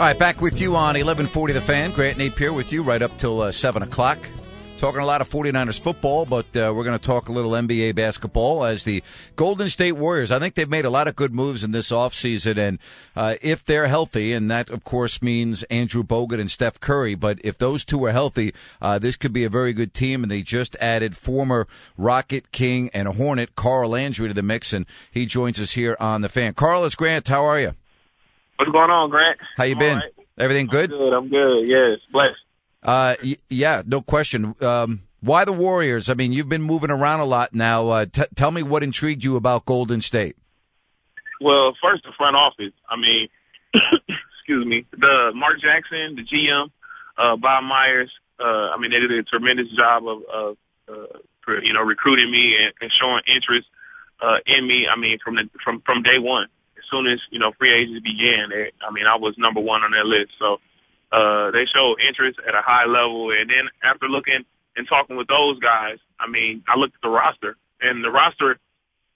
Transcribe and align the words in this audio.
All 0.00 0.06
right, 0.06 0.18
back 0.18 0.40
with 0.40 0.62
you 0.62 0.76
on 0.76 0.94
1140 0.94 1.52
The 1.52 1.60
Fan. 1.60 1.90
Grant 1.90 2.16
Napier 2.16 2.54
with 2.54 2.72
you 2.72 2.82
right 2.82 3.02
up 3.02 3.18
till 3.18 3.42
uh, 3.42 3.52
7 3.52 3.82
o'clock. 3.82 4.18
Talking 4.78 5.02
a 5.02 5.04
lot 5.04 5.20
of 5.20 5.28
49ers 5.28 5.78
football, 5.78 6.24
but 6.24 6.46
uh, 6.56 6.72
we're 6.74 6.84
going 6.84 6.98
to 6.98 7.06
talk 7.06 7.28
a 7.28 7.32
little 7.32 7.50
NBA 7.50 7.96
basketball 7.96 8.64
as 8.64 8.84
the 8.84 9.02
Golden 9.36 9.68
State 9.68 9.92
Warriors. 9.92 10.30
I 10.30 10.38
think 10.38 10.54
they've 10.54 10.66
made 10.66 10.86
a 10.86 10.90
lot 10.90 11.06
of 11.06 11.16
good 11.16 11.34
moves 11.34 11.62
in 11.62 11.72
this 11.72 11.90
offseason, 11.90 12.56
and 12.56 12.78
uh, 13.14 13.34
if 13.42 13.62
they're 13.62 13.88
healthy, 13.88 14.32
and 14.32 14.50
that, 14.50 14.70
of 14.70 14.84
course, 14.84 15.20
means 15.20 15.64
Andrew 15.64 16.02
Bogut 16.02 16.40
and 16.40 16.50
Steph 16.50 16.80
Curry, 16.80 17.14
but 17.14 17.38
if 17.44 17.58
those 17.58 17.84
two 17.84 18.02
are 18.06 18.12
healthy, 18.12 18.54
uh, 18.80 18.98
this 18.98 19.16
could 19.16 19.34
be 19.34 19.44
a 19.44 19.50
very 19.50 19.74
good 19.74 19.92
team, 19.92 20.22
and 20.22 20.30
they 20.30 20.40
just 20.40 20.76
added 20.80 21.14
former 21.14 21.68
Rocket, 21.98 22.52
King, 22.52 22.88
and 22.94 23.06
Hornet 23.06 23.54
Carl 23.54 23.90
Landry 23.90 24.28
to 24.28 24.34
the 24.34 24.42
mix, 24.42 24.72
and 24.72 24.86
he 25.10 25.26
joins 25.26 25.60
us 25.60 25.72
here 25.72 25.94
on 26.00 26.22
The 26.22 26.30
Fan. 26.30 26.54
Carl, 26.54 26.88
Grant. 26.96 27.28
How 27.28 27.44
are 27.44 27.60
you? 27.60 27.74
What's 28.60 28.72
going 28.72 28.90
on, 28.90 29.08
Grant? 29.08 29.38
How 29.56 29.64
you 29.64 29.74
been? 29.74 29.96
Right. 29.96 30.12
Everything 30.36 30.66
good? 30.66 30.92
I'm 30.92 30.98
good. 30.98 31.12
I'm 31.14 31.28
good. 31.30 31.66
Yes, 31.66 31.98
blessed. 32.12 32.36
Uh, 32.82 33.14
y- 33.24 33.38
yeah, 33.48 33.82
no 33.86 34.02
question. 34.02 34.54
Um, 34.60 35.04
why 35.20 35.46
the 35.46 35.52
Warriors? 35.52 36.10
I 36.10 36.14
mean, 36.14 36.34
you've 36.34 36.50
been 36.50 36.60
moving 36.60 36.90
around 36.90 37.20
a 37.20 37.24
lot 37.24 37.54
now. 37.54 37.88
Uh, 37.88 38.04
t- 38.04 38.20
tell 38.34 38.50
me 38.50 38.62
what 38.62 38.82
intrigued 38.82 39.24
you 39.24 39.36
about 39.36 39.64
Golden 39.64 40.02
State. 40.02 40.36
Well, 41.40 41.74
first 41.82 42.02
the 42.02 42.12
front 42.18 42.36
office. 42.36 42.74
I 42.86 42.96
mean, 42.96 43.28
excuse 43.72 44.66
me, 44.66 44.84
the 44.92 45.32
Mark 45.34 45.58
Jackson, 45.58 46.16
the 46.16 46.24
GM, 46.24 46.70
uh, 47.16 47.36
Bob 47.36 47.64
Myers. 47.64 48.12
Uh, 48.38 48.44
I 48.44 48.78
mean, 48.78 48.90
they 48.90 48.98
did 49.00 49.10
a 49.10 49.22
tremendous 49.22 49.68
job 49.74 50.06
of, 50.06 50.22
of 50.30 50.56
uh, 50.86 51.18
for, 51.46 51.62
you 51.64 51.72
know, 51.72 51.80
recruiting 51.80 52.30
me 52.30 52.56
and, 52.62 52.74
and 52.82 52.92
showing 53.00 53.22
interest 53.26 53.68
uh, 54.20 54.36
in 54.44 54.68
me. 54.68 54.86
I 54.86 55.00
mean, 55.00 55.16
from 55.24 55.36
the, 55.36 55.48
from 55.64 55.80
from 55.80 56.02
day 56.02 56.18
one. 56.18 56.48
Soon 56.90 57.06
as 57.06 57.20
you 57.30 57.38
know 57.38 57.52
free 57.58 57.72
agency 57.72 58.00
began, 58.00 58.50
they, 58.50 58.72
I 58.86 58.90
mean, 58.92 59.06
I 59.06 59.16
was 59.16 59.34
number 59.38 59.60
one 59.60 59.82
on 59.82 59.90
their 59.90 60.04
list. 60.04 60.32
So 60.38 60.58
uh, 61.12 61.50
they 61.50 61.66
showed 61.66 61.96
interest 62.06 62.38
at 62.46 62.54
a 62.54 62.62
high 62.62 62.86
level. 62.86 63.30
And 63.30 63.48
then 63.48 63.68
after 63.82 64.06
looking 64.08 64.44
and 64.76 64.88
talking 64.88 65.16
with 65.16 65.28
those 65.28 65.58
guys, 65.58 65.98
I 66.18 66.28
mean, 66.28 66.62
I 66.68 66.78
looked 66.78 66.94
at 66.94 67.02
the 67.02 67.10
roster, 67.10 67.56
and 67.80 68.04
the 68.04 68.10
roster 68.10 68.58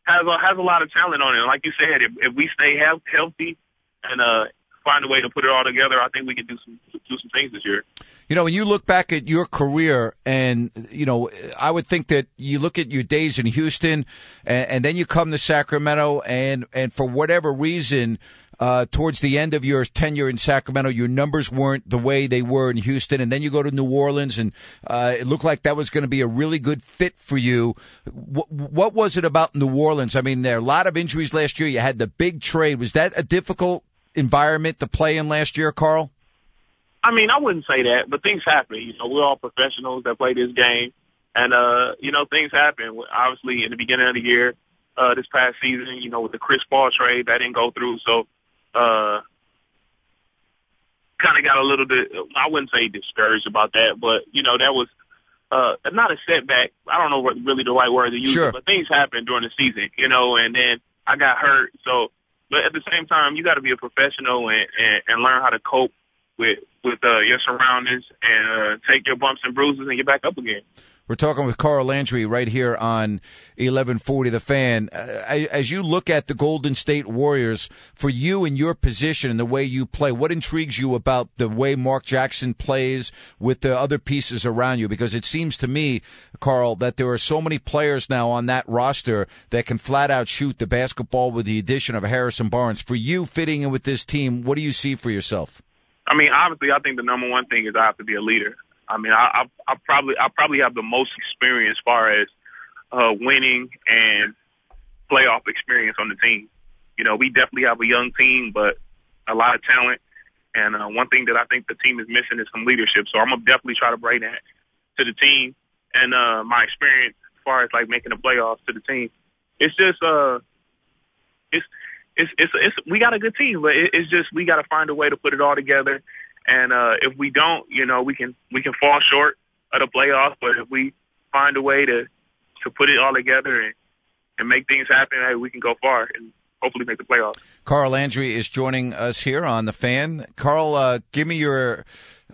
has 0.04 0.26
a, 0.26 0.38
has 0.38 0.58
a 0.58 0.62
lot 0.62 0.82
of 0.82 0.90
talent 0.92 1.22
on 1.22 1.34
it. 1.34 1.46
Like 1.46 1.64
you 1.64 1.72
said, 1.78 2.02
if, 2.02 2.12
if 2.20 2.34
we 2.36 2.50
stay 2.54 2.76
health, 2.76 3.02
healthy 3.10 3.56
and 4.04 4.20
uh, 4.20 4.44
find 4.84 5.04
a 5.04 5.08
way 5.08 5.20
to 5.20 5.30
put 5.30 5.44
it 5.44 5.50
all 5.50 5.64
together, 5.64 6.00
I 6.00 6.08
think 6.10 6.26
we 6.26 6.34
can 6.34 6.46
do 6.46 6.56
some 6.64 6.78
do 7.08 7.18
some 7.18 7.30
things 7.30 7.52
this 7.52 7.64
year. 7.64 7.84
You 8.28 8.36
know, 8.36 8.44
when 8.44 8.54
you 8.54 8.64
look 8.64 8.86
back 8.86 9.12
at 9.12 9.28
your 9.28 9.46
career, 9.46 10.14
and 10.24 10.70
you 10.90 11.06
know, 11.06 11.30
I 11.60 11.70
would 11.70 11.86
think 11.86 12.08
that 12.08 12.26
you 12.36 12.58
look 12.58 12.78
at 12.78 12.92
your 12.92 13.02
days 13.02 13.38
in 13.38 13.46
Houston, 13.46 14.06
and, 14.44 14.70
and 14.70 14.84
then 14.84 14.96
you 14.96 15.06
come 15.06 15.30
to 15.30 15.38
Sacramento, 15.38 16.20
and 16.20 16.66
and 16.72 16.92
for 16.92 17.06
whatever 17.06 17.52
reason, 17.52 18.18
uh, 18.60 18.86
towards 18.90 19.20
the 19.20 19.38
end 19.38 19.54
of 19.54 19.64
your 19.64 19.84
tenure 19.84 20.28
in 20.28 20.38
Sacramento, 20.38 20.90
your 20.90 21.08
numbers 21.08 21.50
weren't 21.50 21.88
the 21.88 21.98
way 21.98 22.26
they 22.26 22.42
were 22.42 22.70
in 22.70 22.76
Houston, 22.76 23.20
and 23.20 23.32
then 23.32 23.42
you 23.42 23.50
go 23.50 23.62
to 23.62 23.70
New 23.70 23.90
Orleans, 23.90 24.38
and 24.38 24.52
uh, 24.86 25.14
it 25.18 25.26
looked 25.26 25.44
like 25.44 25.62
that 25.62 25.76
was 25.76 25.90
going 25.90 26.02
to 26.02 26.08
be 26.08 26.20
a 26.20 26.26
really 26.26 26.58
good 26.58 26.82
fit 26.82 27.18
for 27.18 27.36
you. 27.36 27.74
What, 28.10 28.50
what 28.50 28.94
was 28.94 29.16
it 29.16 29.24
about 29.24 29.54
New 29.54 29.74
Orleans? 29.74 30.16
I 30.16 30.20
mean, 30.20 30.42
there 30.42 30.56
are 30.56 30.60
a 30.60 30.62
lot 30.62 30.86
of 30.86 30.96
injuries 30.96 31.34
last 31.34 31.58
year. 31.58 31.68
You 31.68 31.80
had 31.80 31.98
the 31.98 32.06
big 32.06 32.40
trade. 32.40 32.78
Was 32.78 32.92
that 32.92 33.12
a 33.16 33.22
difficult 33.22 33.84
environment 34.14 34.80
to 34.80 34.86
play 34.86 35.16
in 35.16 35.28
last 35.28 35.56
year, 35.56 35.72
Carl? 35.72 36.10
I 37.02 37.12
mean, 37.12 37.28
I 37.30 37.38
wouldn't 37.38 37.66
say 37.66 37.82
that, 37.82 38.08
but 38.08 38.22
things 38.22 38.42
happen. 38.46 38.78
You 38.78 38.96
know, 38.98 39.08
we're 39.08 39.22
all 39.22 39.36
professionals 39.36 40.04
that 40.04 40.16
play 40.16 40.32
this 40.32 40.52
game, 40.52 40.92
and 41.34 41.52
uh, 41.52 41.94
you 42.00 42.12
know, 42.12 42.24
things 42.24 42.50
happen. 42.50 42.98
Obviously, 43.12 43.64
in 43.64 43.70
the 43.70 43.76
beginning 43.76 44.08
of 44.08 44.14
the 44.14 44.22
year, 44.22 44.54
uh, 44.96 45.14
this 45.14 45.26
past 45.30 45.56
season, 45.60 45.98
you 45.98 46.08
know, 46.08 46.22
with 46.22 46.32
the 46.32 46.38
Chris 46.38 46.60
Paul 46.70 46.90
trade, 46.96 47.26
that 47.26 47.38
didn't 47.38 47.54
go 47.54 47.70
through, 47.72 47.98
so 48.06 48.20
uh, 48.74 49.20
kind 51.20 51.38
of 51.38 51.44
got 51.44 51.58
a 51.58 51.62
little 51.62 51.86
bit. 51.86 52.08
I 52.36 52.48
wouldn't 52.48 52.70
say 52.72 52.88
discouraged 52.88 53.46
about 53.46 53.72
that, 53.72 53.96
but 54.00 54.22
you 54.32 54.42
know, 54.42 54.56
that 54.56 54.72
was 54.72 54.88
uh, 55.50 55.74
not 55.92 56.10
a 56.10 56.16
setback. 56.26 56.72
I 56.88 56.98
don't 56.98 57.10
know 57.10 57.20
what 57.20 57.36
really 57.44 57.64
the 57.64 57.72
right 57.72 57.92
word 57.92 58.10
to 58.10 58.16
use, 58.16 58.32
Sure. 58.32 58.50
but 58.50 58.64
things 58.64 58.88
happen 58.88 59.26
during 59.26 59.42
the 59.44 59.50
season, 59.58 59.90
you 59.98 60.08
know, 60.08 60.36
and 60.36 60.54
then 60.54 60.80
I 61.06 61.16
got 61.16 61.36
hurt, 61.38 61.70
so. 61.84 62.10
But 62.50 62.64
at 62.64 62.72
the 62.72 62.82
same 62.90 63.06
time, 63.06 63.36
you 63.36 63.44
got 63.44 63.54
to 63.54 63.60
be 63.60 63.72
a 63.72 63.76
professional 63.76 64.48
and, 64.48 64.66
and, 64.78 65.02
and 65.06 65.22
learn 65.22 65.42
how 65.42 65.50
to 65.50 65.58
cope 65.58 65.92
with 66.38 66.58
with 66.84 66.98
uh, 67.02 67.20
your 67.20 67.38
surroundings 67.38 68.04
and 68.22 68.80
uh, 68.80 68.92
take 68.92 69.06
your 69.06 69.16
bumps 69.16 69.40
and 69.44 69.54
bruises 69.54 69.86
and 69.88 69.96
get 69.96 70.06
back 70.06 70.24
up 70.24 70.36
again. 70.38 70.62
We're 71.06 71.16
talking 71.16 71.44
with 71.44 71.58
Carl 71.58 71.84
Landry 71.84 72.24
right 72.24 72.48
here 72.48 72.76
on 72.76 73.20
1140 73.56 74.30
The 74.30 74.40
Fan. 74.40 74.88
Uh, 74.90 74.96
as 75.52 75.70
you 75.70 75.82
look 75.82 76.08
at 76.08 76.28
the 76.28 76.34
Golden 76.34 76.74
State 76.74 77.06
Warriors, 77.06 77.68
for 77.94 78.08
you 78.08 78.46
and 78.46 78.56
your 78.56 78.72
position 78.72 79.30
and 79.30 79.38
the 79.38 79.44
way 79.44 79.64
you 79.64 79.84
play, 79.84 80.12
what 80.12 80.32
intrigues 80.32 80.78
you 80.78 80.94
about 80.94 81.28
the 81.36 81.46
way 81.46 81.76
Mark 81.76 82.06
Jackson 82.06 82.54
plays 82.54 83.12
with 83.38 83.60
the 83.60 83.78
other 83.78 83.98
pieces 83.98 84.46
around 84.46 84.78
you? 84.78 84.88
Because 84.88 85.14
it 85.14 85.26
seems 85.26 85.58
to 85.58 85.68
me, 85.68 86.00
Carl, 86.40 86.74
that 86.76 86.96
there 86.96 87.10
are 87.10 87.18
so 87.18 87.42
many 87.42 87.58
players 87.58 88.08
now 88.08 88.30
on 88.30 88.46
that 88.46 88.66
roster 88.66 89.26
that 89.50 89.66
can 89.66 89.76
flat 89.76 90.10
out 90.10 90.26
shoot 90.26 90.58
the 90.58 90.66
basketball 90.66 91.30
with 91.32 91.44
the 91.44 91.58
addition 91.58 91.94
of 91.94 92.04
Harrison 92.04 92.48
Barnes. 92.48 92.80
For 92.80 92.94
you 92.94 93.26
fitting 93.26 93.60
in 93.60 93.70
with 93.70 93.82
this 93.82 94.06
team, 94.06 94.42
what 94.42 94.56
do 94.56 94.62
you 94.62 94.72
see 94.72 94.94
for 94.94 95.10
yourself? 95.10 95.60
I 96.06 96.14
mean, 96.14 96.30
obviously, 96.32 96.70
I 96.72 96.80
think 96.80 96.96
the 96.96 97.02
number 97.02 97.28
one 97.28 97.46
thing 97.46 97.66
is 97.66 97.74
I 97.78 97.86
have 97.86 97.96
to 97.98 98.04
be 98.04 98.14
a 98.14 98.20
leader. 98.20 98.56
I 98.88 98.98
mean, 98.98 99.12
I, 99.12 99.44
I, 99.44 99.72
I 99.72 99.76
probably 99.84 100.14
I 100.20 100.28
probably 100.34 100.60
have 100.60 100.74
the 100.74 100.82
most 100.82 101.10
experience 101.16 101.78
as 101.78 101.82
far 101.84 102.10
as 102.12 102.28
uh, 102.92 103.12
winning 103.18 103.70
and 103.86 104.34
playoff 105.10 105.48
experience 105.48 105.96
on 105.98 106.08
the 106.08 106.16
team. 106.16 106.48
You 106.98 107.04
know, 107.04 107.16
we 107.16 107.28
definitely 107.28 107.64
have 107.64 107.80
a 107.80 107.86
young 107.86 108.12
team, 108.16 108.52
but 108.52 108.76
a 109.26 109.34
lot 109.34 109.54
of 109.54 109.62
talent. 109.62 110.00
And 110.54 110.76
uh, 110.76 110.86
one 110.86 111.08
thing 111.08 111.24
that 111.26 111.36
I 111.36 111.44
think 111.46 111.66
the 111.66 111.74
team 111.74 111.98
is 111.98 112.06
missing 112.08 112.38
is 112.38 112.46
some 112.52 112.64
leadership. 112.64 113.06
So 113.10 113.18
I'm 113.18 113.30
gonna 113.30 113.40
definitely 113.40 113.74
try 113.74 113.90
to 113.90 113.96
bring 113.96 114.20
that 114.20 114.38
to 114.98 115.04
the 115.04 115.12
team 115.12 115.56
and 115.94 116.14
uh, 116.14 116.44
my 116.44 116.64
experience 116.64 117.16
as 117.34 117.42
far 117.44 117.64
as 117.64 117.70
like 117.72 117.88
making 117.88 118.10
the 118.10 118.16
playoffs 118.16 118.64
to 118.66 118.72
the 118.72 118.80
team. 118.80 119.10
It's 119.58 119.74
just 119.76 120.02
uh, 120.02 120.38
it's 122.16 122.30
it's 122.38 122.52
it's, 122.54 122.76
we 122.86 122.98
got 122.98 123.14
a 123.14 123.18
good 123.18 123.34
team, 123.34 123.62
but 123.62 123.76
it, 123.76 123.90
it's 123.92 124.10
just 124.10 124.32
we 124.32 124.44
got 124.44 124.56
to 124.56 124.64
find 124.68 124.90
a 124.90 124.94
way 124.94 125.08
to 125.08 125.16
put 125.16 125.34
it 125.34 125.40
all 125.40 125.54
together. 125.54 126.02
And 126.46 126.72
uh, 126.72 126.94
if 127.00 127.16
we 127.16 127.30
don't, 127.30 127.66
you 127.70 127.86
know, 127.86 128.02
we 128.02 128.14
can 128.14 128.34
we 128.52 128.62
can 128.62 128.72
fall 128.74 129.00
short 129.10 129.38
of 129.72 129.80
the 129.80 129.88
playoffs. 129.94 130.36
But 130.40 130.50
if 130.62 130.70
we 130.70 130.92
find 131.32 131.56
a 131.56 131.62
way 131.62 131.84
to 131.84 132.04
to 132.62 132.70
put 132.70 132.90
it 132.90 132.98
all 132.98 133.14
together 133.14 133.60
and 133.60 133.74
and 134.38 134.48
make 134.48 134.66
things 134.66 134.88
happen, 134.88 135.18
hey, 135.26 135.34
we 135.34 135.50
can 135.50 135.60
go 135.60 135.74
far 135.80 136.08
and 136.14 136.32
hopefully 136.62 136.84
make 136.86 136.98
the 136.98 137.04
playoffs. 137.04 137.36
Carl 137.64 137.90
Landry 137.90 138.34
is 138.34 138.48
joining 138.48 138.92
us 138.92 139.22
here 139.22 139.44
on 139.44 139.66
the 139.66 139.72
fan. 139.72 140.26
Carl, 140.36 140.74
uh, 140.74 140.98
give 141.12 141.28
me 141.28 141.36
your 141.36 141.84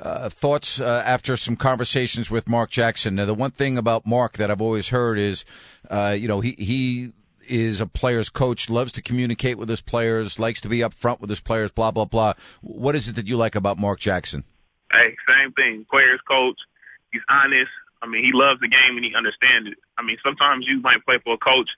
uh, 0.00 0.28
thoughts 0.28 0.80
uh, 0.80 1.02
after 1.04 1.36
some 1.36 1.56
conversations 1.56 2.30
with 2.30 2.48
Mark 2.48 2.70
Jackson. 2.70 3.16
Now, 3.16 3.26
the 3.26 3.34
one 3.34 3.50
thing 3.50 3.76
about 3.76 4.06
Mark 4.06 4.38
that 4.38 4.50
I've 4.50 4.60
always 4.60 4.88
heard 4.88 5.18
is, 5.18 5.44
uh, 5.90 6.16
you 6.18 6.28
know, 6.28 6.40
he 6.40 6.52
he 6.52 7.12
is 7.50 7.80
a 7.80 7.86
player's 7.86 8.30
coach, 8.30 8.70
loves 8.70 8.92
to 8.92 9.02
communicate 9.02 9.58
with 9.58 9.68
his 9.68 9.80
players, 9.80 10.38
likes 10.38 10.60
to 10.62 10.68
be 10.68 10.82
up 10.82 10.94
front 10.94 11.20
with 11.20 11.28
his 11.28 11.40
players, 11.40 11.70
blah 11.70 11.90
blah 11.90 12.04
blah. 12.04 12.34
What 12.62 12.94
is 12.94 13.08
it 13.08 13.16
that 13.16 13.26
you 13.26 13.36
like 13.36 13.54
about 13.54 13.78
Mark 13.78 13.98
Jackson? 14.00 14.44
Hey, 14.90 15.16
same 15.28 15.52
thing. 15.52 15.84
Players 15.90 16.20
coach. 16.26 16.58
He's 17.12 17.22
honest. 17.28 17.70
I 18.02 18.06
mean, 18.06 18.24
he 18.24 18.32
loves 18.32 18.60
the 18.60 18.68
game 18.68 18.96
and 18.96 19.04
he 19.04 19.14
understands 19.14 19.68
it. 19.68 19.78
I 19.98 20.02
mean, 20.02 20.16
sometimes 20.24 20.66
you 20.66 20.80
might 20.80 21.04
play 21.04 21.18
for 21.22 21.34
a 21.34 21.38
coach 21.38 21.68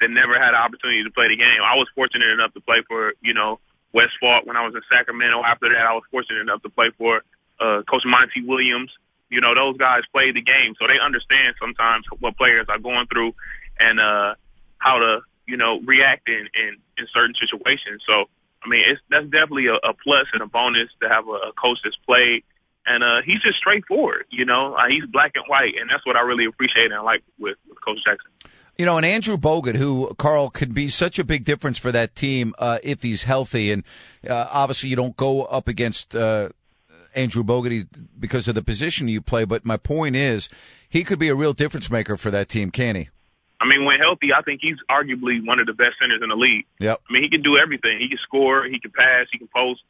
that 0.00 0.10
never 0.10 0.38
had 0.38 0.50
an 0.50 0.60
opportunity 0.60 1.04
to 1.04 1.10
play 1.10 1.28
the 1.28 1.36
game. 1.36 1.60
I 1.62 1.76
was 1.76 1.88
fortunate 1.94 2.30
enough 2.30 2.52
to 2.54 2.60
play 2.60 2.82
for, 2.88 3.14
you 3.20 3.34
know, 3.34 3.60
West 3.92 4.14
when 4.20 4.56
I 4.56 4.64
was 4.66 4.74
in 4.74 4.82
Sacramento. 4.90 5.42
After 5.44 5.68
that, 5.68 5.86
I 5.86 5.92
was 5.94 6.02
fortunate 6.10 6.40
enough 6.40 6.62
to 6.62 6.68
play 6.68 6.90
for 6.98 7.22
uh, 7.60 7.82
Coach 7.88 8.04
Monty 8.04 8.42
Williams. 8.42 8.90
You 9.30 9.40
know, 9.40 9.54
those 9.54 9.76
guys 9.76 10.02
played 10.12 10.36
the 10.36 10.42
game, 10.42 10.74
so 10.78 10.86
they 10.86 10.98
understand 10.98 11.54
sometimes 11.60 12.06
what 12.20 12.36
players 12.36 12.66
are 12.68 12.78
going 12.78 13.06
through 13.06 13.34
and 13.78 14.00
uh, 14.00 14.34
how 14.78 14.98
to, 14.98 15.20
you 15.46 15.56
know, 15.56 15.80
react 15.84 16.28
in, 16.28 16.48
in, 16.54 16.76
in 16.96 17.06
certain 17.12 17.34
situations. 17.34 18.02
So, 18.06 18.24
I 18.62 18.68
mean, 18.68 18.82
it's 18.86 19.00
that's 19.10 19.26
definitely 19.26 19.66
a, 19.66 19.74
a 19.74 19.94
plus 19.94 20.26
and 20.32 20.42
a 20.42 20.46
bonus 20.46 20.88
to 21.02 21.08
have 21.08 21.26
a, 21.28 21.50
a 21.50 21.52
coach 21.52 21.78
that's 21.84 21.96
played. 22.06 22.44
And 22.86 23.04
uh, 23.04 23.20
he's 23.22 23.42
just 23.42 23.58
straightforward, 23.58 24.24
you 24.30 24.46
know. 24.46 24.74
Uh, 24.74 24.88
he's 24.88 25.04
black 25.04 25.32
and 25.34 25.44
white, 25.46 25.74
and 25.78 25.90
that's 25.90 26.06
what 26.06 26.16
I 26.16 26.20
really 26.22 26.46
appreciate 26.46 26.90
and 26.90 27.04
like 27.04 27.22
with, 27.38 27.58
with 27.68 27.78
Coach 27.84 27.98
Jackson. 28.02 28.30
You 28.78 28.86
know, 28.86 28.96
and 28.96 29.04
Andrew 29.04 29.36
Bogut, 29.36 29.74
who 29.74 30.14
Carl 30.18 30.48
could 30.48 30.72
be 30.72 30.88
such 30.88 31.18
a 31.18 31.24
big 31.24 31.44
difference 31.44 31.76
for 31.76 31.92
that 31.92 32.14
team 32.14 32.54
uh, 32.58 32.78
if 32.82 33.02
he's 33.02 33.24
healthy, 33.24 33.72
and 33.72 33.84
uh, 34.26 34.48
obviously 34.50 34.88
you 34.88 34.96
don't 34.96 35.16
go 35.16 35.42
up 35.42 35.68
against 35.68 36.14
uh, 36.14 36.48
Andrew 37.14 37.42
Bogut 37.44 37.88
because 38.18 38.48
of 38.48 38.54
the 38.54 38.62
position 38.62 39.08
you 39.08 39.20
play. 39.20 39.44
But 39.44 39.66
my 39.66 39.76
point 39.76 40.16
is, 40.16 40.48
he 40.88 41.04
could 41.04 41.18
be 41.18 41.28
a 41.28 41.34
real 41.34 41.52
difference 41.52 41.90
maker 41.90 42.16
for 42.16 42.30
that 42.30 42.48
team, 42.48 42.70
can 42.70 42.96
he? 42.96 43.10
I 43.60 43.66
mean, 43.66 43.84
when 43.84 43.98
healthy, 43.98 44.32
I 44.32 44.42
think 44.42 44.60
he's 44.62 44.76
arguably 44.88 45.44
one 45.44 45.58
of 45.58 45.66
the 45.66 45.72
best 45.72 45.98
centers 46.00 46.22
in 46.22 46.28
the 46.28 46.36
league. 46.36 46.66
Yep. 46.78 47.00
I 47.08 47.12
mean, 47.12 47.22
he 47.22 47.28
can 47.28 47.42
do 47.42 47.58
everything. 47.58 47.98
He 47.98 48.08
can 48.08 48.18
score, 48.18 48.64
he 48.64 48.78
can 48.78 48.92
pass, 48.92 49.26
he 49.32 49.38
can 49.38 49.48
post, 49.48 49.82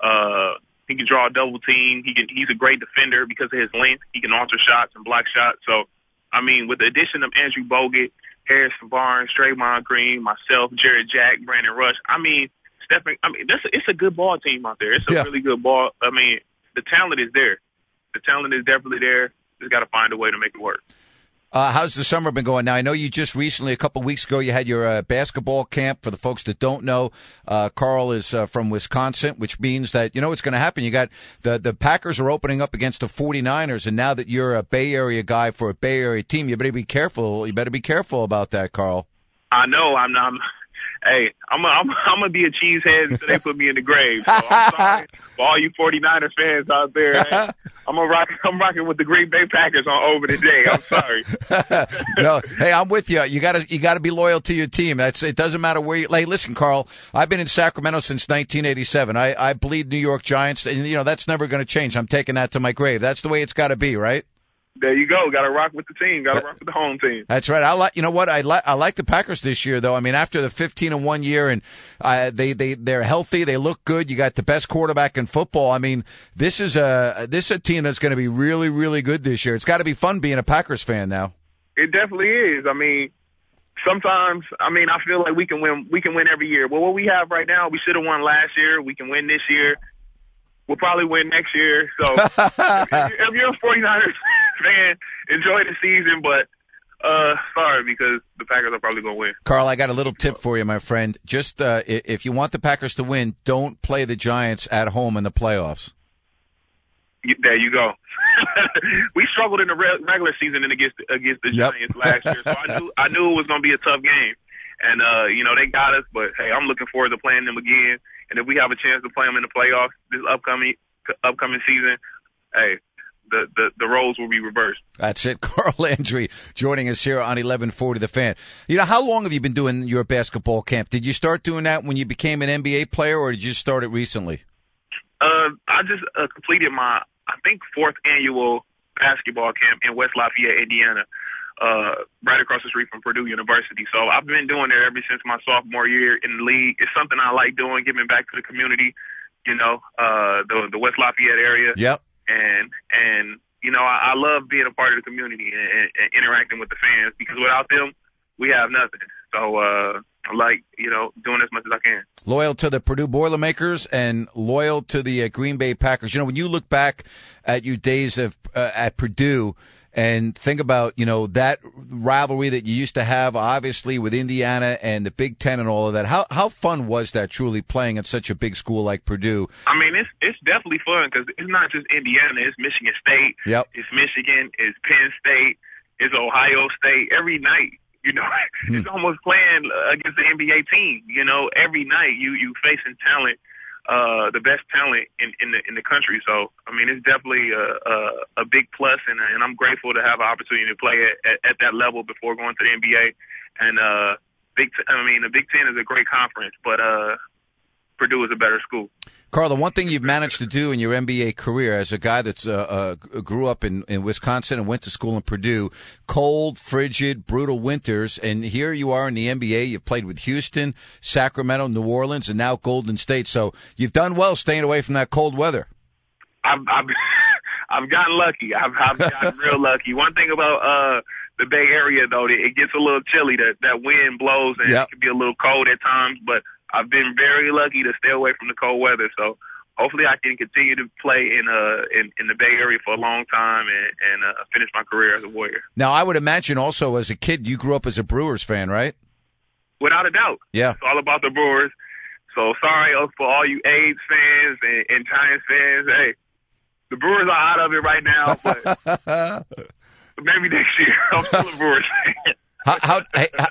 uh, 0.00 0.54
he 0.88 0.96
can 0.96 1.06
draw 1.06 1.26
a 1.26 1.30
double 1.30 1.58
team. 1.60 2.02
He 2.04 2.14
can. 2.14 2.26
He's 2.28 2.50
a 2.50 2.54
great 2.54 2.80
defender 2.80 3.24
because 3.26 3.46
of 3.52 3.58
his 3.58 3.72
length. 3.72 4.02
He 4.12 4.20
can 4.20 4.32
alter 4.32 4.58
shots 4.58 4.92
and 4.94 5.04
block 5.04 5.26
shots. 5.28 5.58
So, 5.64 5.84
I 6.32 6.40
mean, 6.42 6.68
with 6.68 6.80
the 6.80 6.86
addition 6.86 7.22
of 7.22 7.32
Andrew 7.40 7.64
Bogut, 7.64 8.10
Harrison 8.44 8.88
Barnes, 8.88 9.30
Draymond 9.38 9.84
Green, 9.84 10.22
myself, 10.22 10.72
Jarrett 10.74 11.08
Jack, 11.08 11.38
Brandon 11.44 11.72
Rush, 11.72 11.96
I 12.06 12.18
mean, 12.18 12.50
Stephen, 12.84 13.16
I 13.22 13.30
mean, 13.30 13.46
that's 13.46 13.62
it's 13.72 13.86
a 13.88 13.94
good 13.94 14.16
ball 14.16 14.38
team 14.38 14.66
out 14.66 14.78
there. 14.80 14.92
It's 14.92 15.08
a 15.08 15.12
Yeah. 15.14 15.22
really 15.22 15.40
good 15.40 15.62
ball. 15.62 15.92
I 16.02 16.10
mean, 16.10 16.40
the 16.74 16.82
talent 16.82 17.20
is 17.20 17.30
there. 17.32 17.60
The 18.12 18.20
talent 18.20 18.52
is 18.52 18.64
definitely 18.64 18.98
there. 18.98 19.32
Just 19.60 19.70
got 19.70 19.80
to 19.80 19.86
find 19.86 20.12
a 20.12 20.16
way 20.16 20.30
to 20.30 20.38
make 20.38 20.54
it 20.54 20.60
work. 20.60 20.82
Uh, 21.52 21.70
how's 21.70 21.94
the 21.94 22.02
summer 22.02 22.30
been 22.30 22.44
going? 22.44 22.64
Now, 22.64 22.74
I 22.74 22.80
know 22.80 22.92
you 22.92 23.10
just 23.10 23.34
recently, 23.34 23.74
a 23.74 23.76
couple 23.76 24.00
weeks 24.00 24.24
ago, 24.24 24.38
you 24.38 24.52
had 24.52 24.66
your 24.66 24.86
uh, 24.86 25.02
basketball 25.02 25.66
camp. 25.66 26.02
For 26.02 26.10
the 26.10 26.16
folks 26.16 26.42
that 26.44 26.58
don't 26.58 26.82
know, 26.82 27.10
uh, 27.46 27.68
Carl 27.68 28.10
is 28.10 28.32
uh, 28.32 28.46
from 28.46 28.70
Wisconsin, 28.70 29.34
which 29.36 29.60
means 29.60 29.92
that, 29.92 30.14
you 30.14 30.22
know 30.22 30.30
what's 30.30 30.40
going 30.40 30.54
to 30.54 30.58
happen. 30.58 30.82
You 30.82 30.90
got 30.90 31.10
the, 31.42 31.58
the 31.58 31.74
Packers 31.74 32.18
are 32.18 32.30
opening 32.30 32.62
up 32.62 32.72
against 32.72 33.00
the 33.00 33.06
49ers, 33.06 33.86
and 33.86 33.94
now 33.94 34.14
that 34.14 34.28
you're 34.30 34.54
a 34.54 34.62
Bay 34.62 34.94
Area 34.94 35.22
guy 35.22 35.50
for 35.50 35.68
a 35.68 35.74
Bay 35.74 36.00
Area 36.00 36.22
team, 36.22 36.48
you 36.48 36.56
better 36.56 36.72
be 36.72 36.84
careful. 36.84 37.46
You 37.46 37.52
better 37.52 37.70
be 37.70 37.82
careful 37.82 38.24
about 38.24 38.50
that, 38.52 38.72
Carl. 38.72 39.06
I 39.50 39.66
know. 39.66 39.94
I'm. 39.94 40.16
I'm 40.16 40.38
hey, 41.04 41.32
I'm. 41.48 41.64
A, 41.64 41.68
I'm. 41.68 41.90
I'm 42.06 42.20
gonna 42.20 42.30
be 42.30 42.44
a 42.44 42.50
cheesehead 42.50 43.12
until 43.12 43.28
they 43.28 43.38
put 43.38 43.56
me 43.56 43.68
in 43.68 43.74
the 43.74 43.82
grave. 43.82 44.24
So 44.24 44.32
I'm 44.32 44.72
sorry 44.72 45.06
for 45.36 45.46
all 45.46 45.58
you 45.58 45.70
49er 45.70 46.30
fans 46.36 46.70
out 46.70 46.94
there. 46.94 47.24
Hey, 47.24 47.48
I'm 47.86 47.98
a 47.98 48.04
rock. 48.04 48.28
I'm 48.44 48.60
rocking 48.60 48.86
with 48.86 48.96
the 48.96 49.04
Green 49.04 49.28
Bay 49.28 49.46
Packers 49.50 49.86
on 49.86 50.02
over 50.02 50.26
today. 50.26 50.66
I'm 50.70 50.80
sorry. 50.80 51.24
no, 52.18 52.40
hey, 52.58 52.72
I'm 52.72 52.88
with 52.88 53.10
you. 53.10 53.22
You 53.22 53.40
gotta, 53.40 53.66
you 53.68 53.78
gotta 53.78 54.00
be 54.00 54.10
loyal 54.10 54.40
to 54.42 54.54
your 54.54 54.66
team. 54.68 54.98
That's, 54.98 55.22
it 55.22 55.36
doesn't 55.36 55.60
matter 55.60 55.80
where 55.80 55.96
you, 55.96 56.06
like, 56.08 56.26
listen, 56.26 56.54
Carl, 56.54 56.88
I've 57.12 57.28
been 57.28 57.40
in 57.40 57.48
Sacramento 57.48 58.00
since 58.00 58.28
1987. 58.28 59.16
I, 59.16 59.34
I 59.36 59.52
bleed 59.54 59.90
New 59.90 59.96
York 59.96 60.22
Giants 60.22 60.66
and, 60.66 60.86
you 60.86 60.96
know, 60.96 61.02
that's 61.02 61.26
never 61.26 61.46
going 61.46 61.60
to 61.60 61.66
change. 61.66 61.96
I'm 61.96 62.06
taking 62.06 62.36
that 62.36 62.52
to 62.52 62.60
my 62.60 62.72
grave. 62.72 63.00
That's 63.00 63.22
the 63.22 63.28
way 63.28 63.42
it's 63.42 63.52
gotta 63.52 63.76
be, 63.76 63.96
right? 63.96 64.24
There 64.76 64.96
you 64.96 65.06
go. 65.06 65.30
Got 65.30 65.42
to 65.42 65.50
rock 65.50 65.72
with 65.74 65.86
the 65.86 65.94
team. 65.94 66.24
Got 66.24 66.40
to 66.40 66.46
rock 66.46 66.58
with 66.58 66.66
the 66.66 66.72
home 66.72 66.98
team. 66.98 67.24
That's 67.28 67.48
right. 67.48 67.62
I 67.62 67.72
like, 67.72 67.94
you 67.94 68.02
know 68.02 68.10
what? 68.10 68.28
I 68.28 68.40
like, 68.40 68.62
I 68.66 68.72
like 68.72 68.94
the 68.94 69.04
Packers 69.04 69.42
this 69.42 69.66
year, 69.66 69.80
though. 69.80 69.94
I 69.94 70.00
mean, 70.00 70.14
after 70.14 70.40
the 70.40 70.48
15 70.50 70.92
and 70.92 71.04
one 71.04 71.22
year 71.22 71.48
and, 71.48 71.62
uh, 72.00 72.30
they, 72.32 72.52
they, 72.52 72.74
they're 72.74 73.02
healthy. 73.02 73.44
They 73.44 73.58
look 73.58 73.84
good. 73.84 74.10
You 74.10 74.16
got 74.16 74.34
the 74.34 74.42
best 74.42 74.68
quarterback 74.68 75.18
in 75.18 75.26
football. 75.26 75.70
I 75.70 75.78
mean, 75.78 76.04
this 76.34 76.58
is 76.58 76.76
a, 76.76 77.26
this 77.28 77.50
is 77.50 77.56
a 77.56 77.58
team 77.58 77.84
that's 77.84 77.98
going 77.98 78.10
to 78.10 78.16
be 78.16 78.28
really, 78.28 78.70
really 78.70 79.02
good 79.02 79.24
this 79.24 79.44
year. 79.44 79.54
It's 79.54 79.64
got 79.64 79.78
to 79.78 79.84
be 79.84 79.94
fun 79.94 80.20
being 80.20 80.38
a 80.38 80.42
Packers 80.42 80.82
fan 80.82 81.08
now. 81.08 81.34
It 81.76 81.92
definitely 81.92 82.28
is. 82.30 82.64
I 82.68 82.72
mean, 82.72 83.10
sometimes 83.86 84.44
I 84.60 84.70
mean 84.70 84.88
I 84.88 84.98
feel 85.04 85.20
like 85.20 85.34
we 85.34 85.46
can 85.46 85.60
win. 85.60 85.86
We 85.90 86.00
can 86.00 86.14
win 86.14 86.26
every 86.28 86.48
year. 86.48 86.68
Well, 86.68 86.80
what 86.80 86.94
we 86.94 87.06
have 87.06 87.30
right 87.30 87.46
now, 87.46 87.68
we 87.68 87.78
should 87.78 87.96
have 87.96 88.04
won 88.04 88.22
last 88.22 88.56
year. 88.56 88.82
We 88.82 88.94
can 88.94 89.08
win 89.08 89.26
this 89.26 89.42
year. 89.48 89.76
We'll 90.68 90.76
probably 90.76 91.04
win 91.04 91.28
next 91.28 91.54
year. 91.54 91.90
So 92.00 92.14
if, 92.18 93.34
you're- 93.34 93.48
a 93.48 93.66
49ers 93.66 94.14
fan, 94.62 94.96
enjoy 95.28 95.64
the 95.64 95.74
season. 95.82 96.22
But 96.22 96.48
uh, 97.06 97.34
sorry 97.54 97.82
because 97.84 98.20
the 98.38 98.44
Packers 98.44 98.72
are 98.72 98.78
probably 98.78 99.02
going 99.02 99.14
to 99.16 99.18
win. 99.18 99.34
Carl, 99.44 99.66
I 99.66 99.74
got 99.76 99.90
a 99.90 99.92
little 99.92 100.12
tip 100.14 100.38
for 100.38 100.56
you, 100.56 100.64
my 100.64 100.78
friend. 100.78 101.18
Just 101.26 101.60
uh, 101.60 101.82
if 101.86 102.24
you 102.24 102.32
want 102.32 102.52
the 102.52 102.58
Packers 102.60 102.94
to 102.96 103.04
win, 103.04 103.34
don't 103.44 103.82
play 103.82 104.04
the 104.04 104.16
Giants 104.16 104.68
at 104.70 104.88
home 104.88 105.16
in 105.16 105.24
the 105.24 105.32
playoffs. 105.32 105.92
There 107.40 107.56
you 107.56 107.70
go. 107.70 107.92
we 109.14 109.26
struggled 109.30 109.60
in 109.60 109.68
the 109.68 109.76
regular 109.76 110.34
season 110.40 110.64
and 110.64 110.72
against 110.72 110.96
against 111.08 111.42
the 111.42 111.52
Yep. 111.54 111.72
Giants 111.72 111.96
last 111.96 112.24
year, 112.24 112.42
so 112.42 112.54
I 112.56 112.78
knew 112.78 112.92
I 112.96 113.08
knew 113.08 113.30
it 113.32 113.34
was 113.36 113.46
going 113.46 113.62
to 113.62 113.68
be 113.68 113.72
a 113.74 113.78
tough 113.78 114.02
game. 114.02 114.34
And 114.84 115.00
uh, 115.00 115.26
you 115.26 115.44
know 115.44 115.54
they 115.54 115.66
got 115.66 115.94
us, 115.94 116.04
but 116.12 116.30
hey, 116.36 116.50
I'm 116.50 116.64
looking 116.66 116.88
forward 116.88 117.10
to 117.10 117.18
playing 117.18 117.44
them 117.44 117.56
again. 117.56 117.98
And 118.32 118.40
if 118.40 118.46
we 118.46 118.56
have 118.56 118.70
a 118.70 118.76
chance 118.76 119.02
to 119.02 119.10
play 119.10 119.26
them 119.26 119.36
in 119.36 119.42
the 119.42 119.48
playoffs 119.48 119.90
this 120.10 120.22
upcoming 120.28 120.74
upcoming 121.22 121.60
season, 121.66 121.98
hey, 122.54 122.78
the 123.30 123.46
the, 123.54 123.70
the 123.78 123.86
roles 123.86 124.18
will 124.18 124.28
be 124.28 124.40
reversed. 124.40 124.80
That's 124.98 125.26
it. 125.26 125.40
Carl 125.42 125.74
Landry 125.76 126.30
joining 126.54 126.88
us 126.88 127.04
here 127.04 127.18
on 127.18 127.36
1140 127.36 128.00
The 128.00 128.08
Fan. 128.08 128.34
You 128.68 128.78
know, 128.78 128.86
how 128.86 129.06
long 129.06 129.24
have 129.24 129.34
you 129.34 129.40
been 129.40 129.52
doing 129.52 129.86
your 129.86 130.02
basketball 130.02 130.62
camp? 130.62 130.88
Did 130.88 131.04
you 131.04 131.12
start 131.12 131.42
doing 131.42 131.64
that 131.64 131.84
when 131.84 131.98
you 131.98 132.06
became 132.06 132.40
an 132.40 132.62
NBA 132.62 132.90
player, 132.90 133.18
or 133.18 133.32
did 133.32 133.44
you 133.44 133.52
start 133.52 133.84
it 133.84 133.88
recently? 133.88 134.44
Uh, 135.20 135.50
I 135.68 135.82
just 135.82 136.02
uh, 136.18 136.26
completed 136.32 136.72
my, 136.72 137.02
I 137.28 137.34
think, 137.44 137.60
fourth 137.74 137.96
annual 138.06 138.64
basketball 138.98 139.52
camp 139.52 139.82
in 139.86 139.94
West 139.94 140.12
Lafayette, 140.16 140.62
Indiana, 140.62 141.04
uh, 141.60 142.06
right 142.24 142.40
across 142.40 142.62
the 142.62 142.68
street 142.68 142.88
from 142.90 143.02
Purdue 143.02 143.26
University. 143.26 143.84
So 143.92 144.08
I've 144.08 144.26
been 144.26 144.46
doing 144.46 144.70
it 144.70 144.78
ever 144.84 145.00
since 145.08 145.20
my 145.24 145.38
sophomore 145.44 145.86
year 145.86 146.16
in 146.16 146.38
the 146.38 146.44
league. 146.44 146.76
It's 146.78 146.90
something 146.96 147.18
I 147.20 147.32
like 147.32 147.56
doing, 147.56 147.84
giving 147.84 148.06
back 148.06 148.30
to 148.30 148.36
the 148.36 148.42
community, 148.42 148.94
you 149.46 149.54
know, 149.54 149.82
uh, 149.98 150.42
the, 150.48 150.68
the 150.70 150.78
West 150.78 150.96
Lafayette 150.98 151.38
area. 151.38 151.72
Yep. 151.76 152.02
And, 152.28 152.70
and, 152.90 153.38
you 153.62 153.70
know, 153.70 153.82
I, 153.82 154.12
I 154.12 154.14
love 154.14 154.48
being 154.48 154.66
a 154.66 154.72
part 154.72 154.92
of 154.92 155.04
the 155.04 155.08
community 155.08 155.50
and, 155.52 155.68
and, 155.68 155.90
and 156.00 156.08
interacting 156.16 156.58
with 156.58 156.70
the 156.70 156.76
fans 156.80 157.14
because 157.18 157.36
without 157.38 157.68
them, 157.68 157.92
we 158.38 158.48
have 158.50 158.70
nothing. 158.70 159.00
So, 159.32 159.56
uh, 159.56 160.00
like, 160.34 160.62
you 160.78 160.90
know, 160.90 161.10
doing 161.24 161.40
as 161.42 161.50
much 161.52 161.64
as 161.66 161.72
I 161.72 161.78
can. 161.86 162.04
Loyal 162.24 162.54
to 162.56 162.70
the 162.70 162.80
Purdue 162.80 163.08
Boilermakers 163.08 163.86
and 163.86 164.28
loyal 164.34 164.82
to 164.82 165.02
the 165.02 165.22
uh, 165.24 165.28
Green 165.28 165.56
Bay 165.56 165.74
Packers. 165.74 166.14
You 166.14 166.20
know, 166.20 166.24
when 166.24 166.36
you 166.36 166.48
look 166.48 166.68
back 166.68 167.04
at 167.44 167.64
your 167.64 167.76
days 167.76 168.18
of 168.18 168.36
uh, 168.54 168.70
at 168.74 168.96
Purdue 168.96 169.56
and 169.94 170.34
think 170.34 170.58
about, 170.60 170.94
you 170.96 171.04
know, 171.04 171.26
that 171.26 171.58
rivalry 171.90 172.48
that 172.48 172.64
you 172.64 172.74
used 172.74 172.94
to 172.94 173.04
have, 173.04 173.36
obviously 173.36 173.98
with 173.98 174.14
Indiana 174.14 174.78
and 174.80 175.04
the 175.04 175.10
Big 175.10 175.38
Ten 175.38 175.60
and 175.60 175.68
all 175.68 175.88
of 175.88 175.92
that. 175.94 176.06
How 176.06 176.24
how 176.30 176.48
fun 176.48 176.86
was 176.86 177.12
that? 177.12 177.28
Truly 177.28 177.60
playing 177.60 177.98
at 177.98 178.06
such 178.06 178.30
a 178.30 178.34
big 178.34 178.56
school 178.56 178.82
like 178.84 179.04
Purdue. 179.04 179.48
I 179.66 179.78
mean, 179.78 179.94
it's 179.94 180.08
it's 180.20 180.38
definitely 180.40 180.80
fun 180.84 181.10
because 181.12 181.26
it's 181.36 181.50
not 181.50 181.70
just 181.70 181.86
Indiana. 181.94 182.40
It's 182.40 182.56
Michigan 182.58 182.94
State. 183.00 183.36
Yep. 183.46 183.68
It's 183.74 183.88
Michigan. 183.92 184.50
It's 184.58 184.78
Penn 184.84 185.12
State. 185.20 185.58
It's 185.98 186.14
Ohio 186.14 186.68
State. 186.78 187.10
Every 187.16 187.38
night, 187.38 187.72
you 188.04 188.12
know, 188.12 188.26
it's 188.68 188.88
almost 188.88 189.20
playing 189.22 189.70
against 189.90 190.16
the 190.16 190.26
NBA 190.26 190.68
team. 190.68 191.02
You 191.06 191.24
know, 191.24 191.50
every 191.54 191.84
night 191.84 192.18
you 192.18 192.32
you 192.32 192.54
facing 192.62 192.96
talent, 192.98 193.38
uh, 193.88 194.30
the 194.30 194.40
best 194.40 194.62
talent 194.74 195.06
in 195.18 195.32
in 195.40 195.52
the 195.52 195.60
in 195.68 195.74
the 195.74 195.82
country. 195.82 196.22
So, 196.26 196.50
I 196.66 196.74
mean, 196.74 196.88
it's 196.88 197.04
definitely 197.04 197.50
a 197.54 197.78
a, 197.86 198.42
a 198.42 198.44
big 198.44 198.66
plus, 198.76 198.98
and 199.06 199.20
and 199.20 199.42
I'm 199.42 199.54
grateful 199.54 199.94
to 199.94 200.02
have 200.02 200.18
an 200.18 200.26
opportunity 200.26 200.66
to 200.66 200.76
play 200.76 200.98
at, 201.06 201.14
at 201.22 201.38
at 201.50 201.56
that 201.60 201.74
level 201.74 202.02
before 202.02 202.34
going 202.34 202.54
to 202.58 202.64
the 202.64 202.74
NBA. 202.74 203.14
And 203.60 203.78
uh, 203.78 204.16
Big, 204.56 204.68
T- 204.76 204.84
I 204.88 205.04
mean, 205.04 205.22
the 205.22 205.30
Big 205.32 205.48
Ten 205.48 205.68
is 205.68 205.76
a 205.78 205.84
great 205.84 206.06
conference, 206.08 206.54
but 206.64 206.80
uh, 206.80 207.16
Purdue 207.98 208.24
is 208.24 208.30
a 208.32 208.36
better 208.36 208.60
school. 208.60 208.90
Carl, 209.30 209.48
the 209.48 209.54
one 209.54 209.72
thing 209.72 209.88
you've 209.88 210.02
managed 210.02 210.38
to 210.38 210.46
do 210.46 210.72
in 210.72 210.78
your 210.80 210.92
NBA 210.92 211.36
career 211.36 211.78
as 211.78 211.90
a 211.92 211.98
guy 211.98 212.20
that's 212.20 212.46
uh, 212.46 212.96
uh, 213.08 213.20
grew 213.20 213.46
up 213.46 213.64
in, 213.64 213.82
in 213.88 214.02
Wisconsin 214.02 214.58
and 214.58 214.68
went 214.68 214.82
to 214.82 214.90
school 214.90 215.16
in 215.16 215.22
Purdue, 215.22 215.70
cold, 216.06 216.58
frigid, 216.58 217.26
brutal 217.26 217.58
winters, 217.58 218.18
and 218.18 218.44
here 218.44 218.72
you 218.74 218.90
are 218.90 219.08
in 219.08 219.14
the 219.14 219.28
NBA. 219.28 219.68
You've 219.68 219.84
played 219.86 220.04
with 220.04 220.20
Houston, 220.20 220.74
Sacramento, 221.00 221.68
New 221.68 221.86
Orleans, 221.86 222.28
and 222.28 222.36
now 222.36 222.56
Golden 222.56 222.98
State. 222.98 223.26
So 223.26 223.52
you've 223.76 223.92
done 223.94 224.14
well 224.16 224.36
staying 224.36 224.64
away 224.64 224.82
from 224.82 224.94
that 224.94 225.08
cold 225.10 225.36
weather. 225.36 225.66
I've 226.44 226.60
I've 226.68 226.86
I've 227.70 227.88
gotten 227.90 228.16
lucky. 228.18 228.54
I've 228.54 228.72
I've 228.78 228.98
gotten 228.98 229.38
real 229.38 229.58
lucky. 229.60 229.94
One 229.94 230.12
thing 230.12 230.30
about 230.30 230.58
uh 230.62 231.00
the 231.38 231.46
Bay 231.46 231.68
Area 231.70 232.06
though, 232.06 232.26
it 232.26 232.32
it 232.32 232.54
gets 232.56 232.72
a 232.74 232.78
little 232.78 233.00
chilly. 233.02 233.36
That 233.36 233.54
that 233.62 233.80
wind 233.82 234.18
blows 234.18 234.56
and 234.58 234.68
Yep. 234.70 234.88
it 234.88 234.90
can 234.90 235.00
be 235.00 235.08
a 235.08 235.14
little 235.14 235.34
cold 235.36 235.68
at 235.68 235.80
times. 235.80 236.18
But 236.26 236.42
I've 236.72 236.90
been 236.90 237.14
very 237.16 237.52
lucky 237.52 237.82
to 237.82 237.92
stay 237.98 238.10
away 238.10 238.32
from 238.38 238.48
the 238.48 238.54
cold 238.54 238.80
weather. 238.80 239.10
So 239.16 239.36
hopefully 239.76 240.04
I 240.06 240.16
can 240.22 240.36
continue 240.36 240.76
to 240.76 240.88
play 241.00 241.30
in 241.38 241.48
uh 241.48 241.82
in, 241.98 242.10
in 242.18 242.26
the 242.28 242.34
Bay 242.34 242.56
Area 242.58 242.78
for 242.84 242.94
a 242.94 242.96
long 242.98 243.24
time 243.26 243.66
and 243.68 243.86
and 244.12 244.24
uh, 244.24 244.44
finish 244.52 244.68
my 244.74 244.82
career 244.84 245.16
as 245.16 245.24
a 245.24 245.28
Warrior. 245.28 245.62
Now, 245.76 245.92
I 245.92 246.02
would 246.02 246.16
imagine 246.16 246.58
also 246.58 246.96
as 246.96 247.10
a 247.10 247.16
kid, 247.16 247.46
you 247.46 247.56
grew 247.56 247.74
up 247.74 247.86
as 247.86 247.98
a 247.98 248.02
Brewers 248.02 248.42
fan, 248.42 248.70
right? 248.70 248.94
Without 249.80 250.06
a 250.06 250.10
doubt. 250.10 250.38
Yeah. 250.52 250.72
It's 250.72 250.80
all 250.84 250.98
about 250.98 251.22
the 251.22 251.30
Brewers. 251.30 251.72
So 252.34 252.54
sorry 252.60 252.94
uh, 252.94 253.08
for 253.16 253.26
all 253.26 253.46
you 253.46 253.60
A's 253.64 253.96
fans 254.08 254.58
and, 254.62 254.84
and 254.88 255.06
Giants 255.06 255.44
fans. 255.48 255.86
Hey, 255.86 256.14
the 256.90 256.96
Brewers 256.96 257.28
are 257.28 257.30
out 257.30 257.60
of 257.60 257.72
it 257.72 257.82
right 257.82 258.04
now, 258.04 258.36
but 258.42 258.58
maybe 260.22 260.48
next 260.48 260.78
year. 260.78 260.94
I'm 261.12 261.24
still 261.24 261.48
a 261.48 261.56
Brewers 261.56 261.84
fan. 262.04 262.34
How, 262.64 262.76
how, 262.82 263.00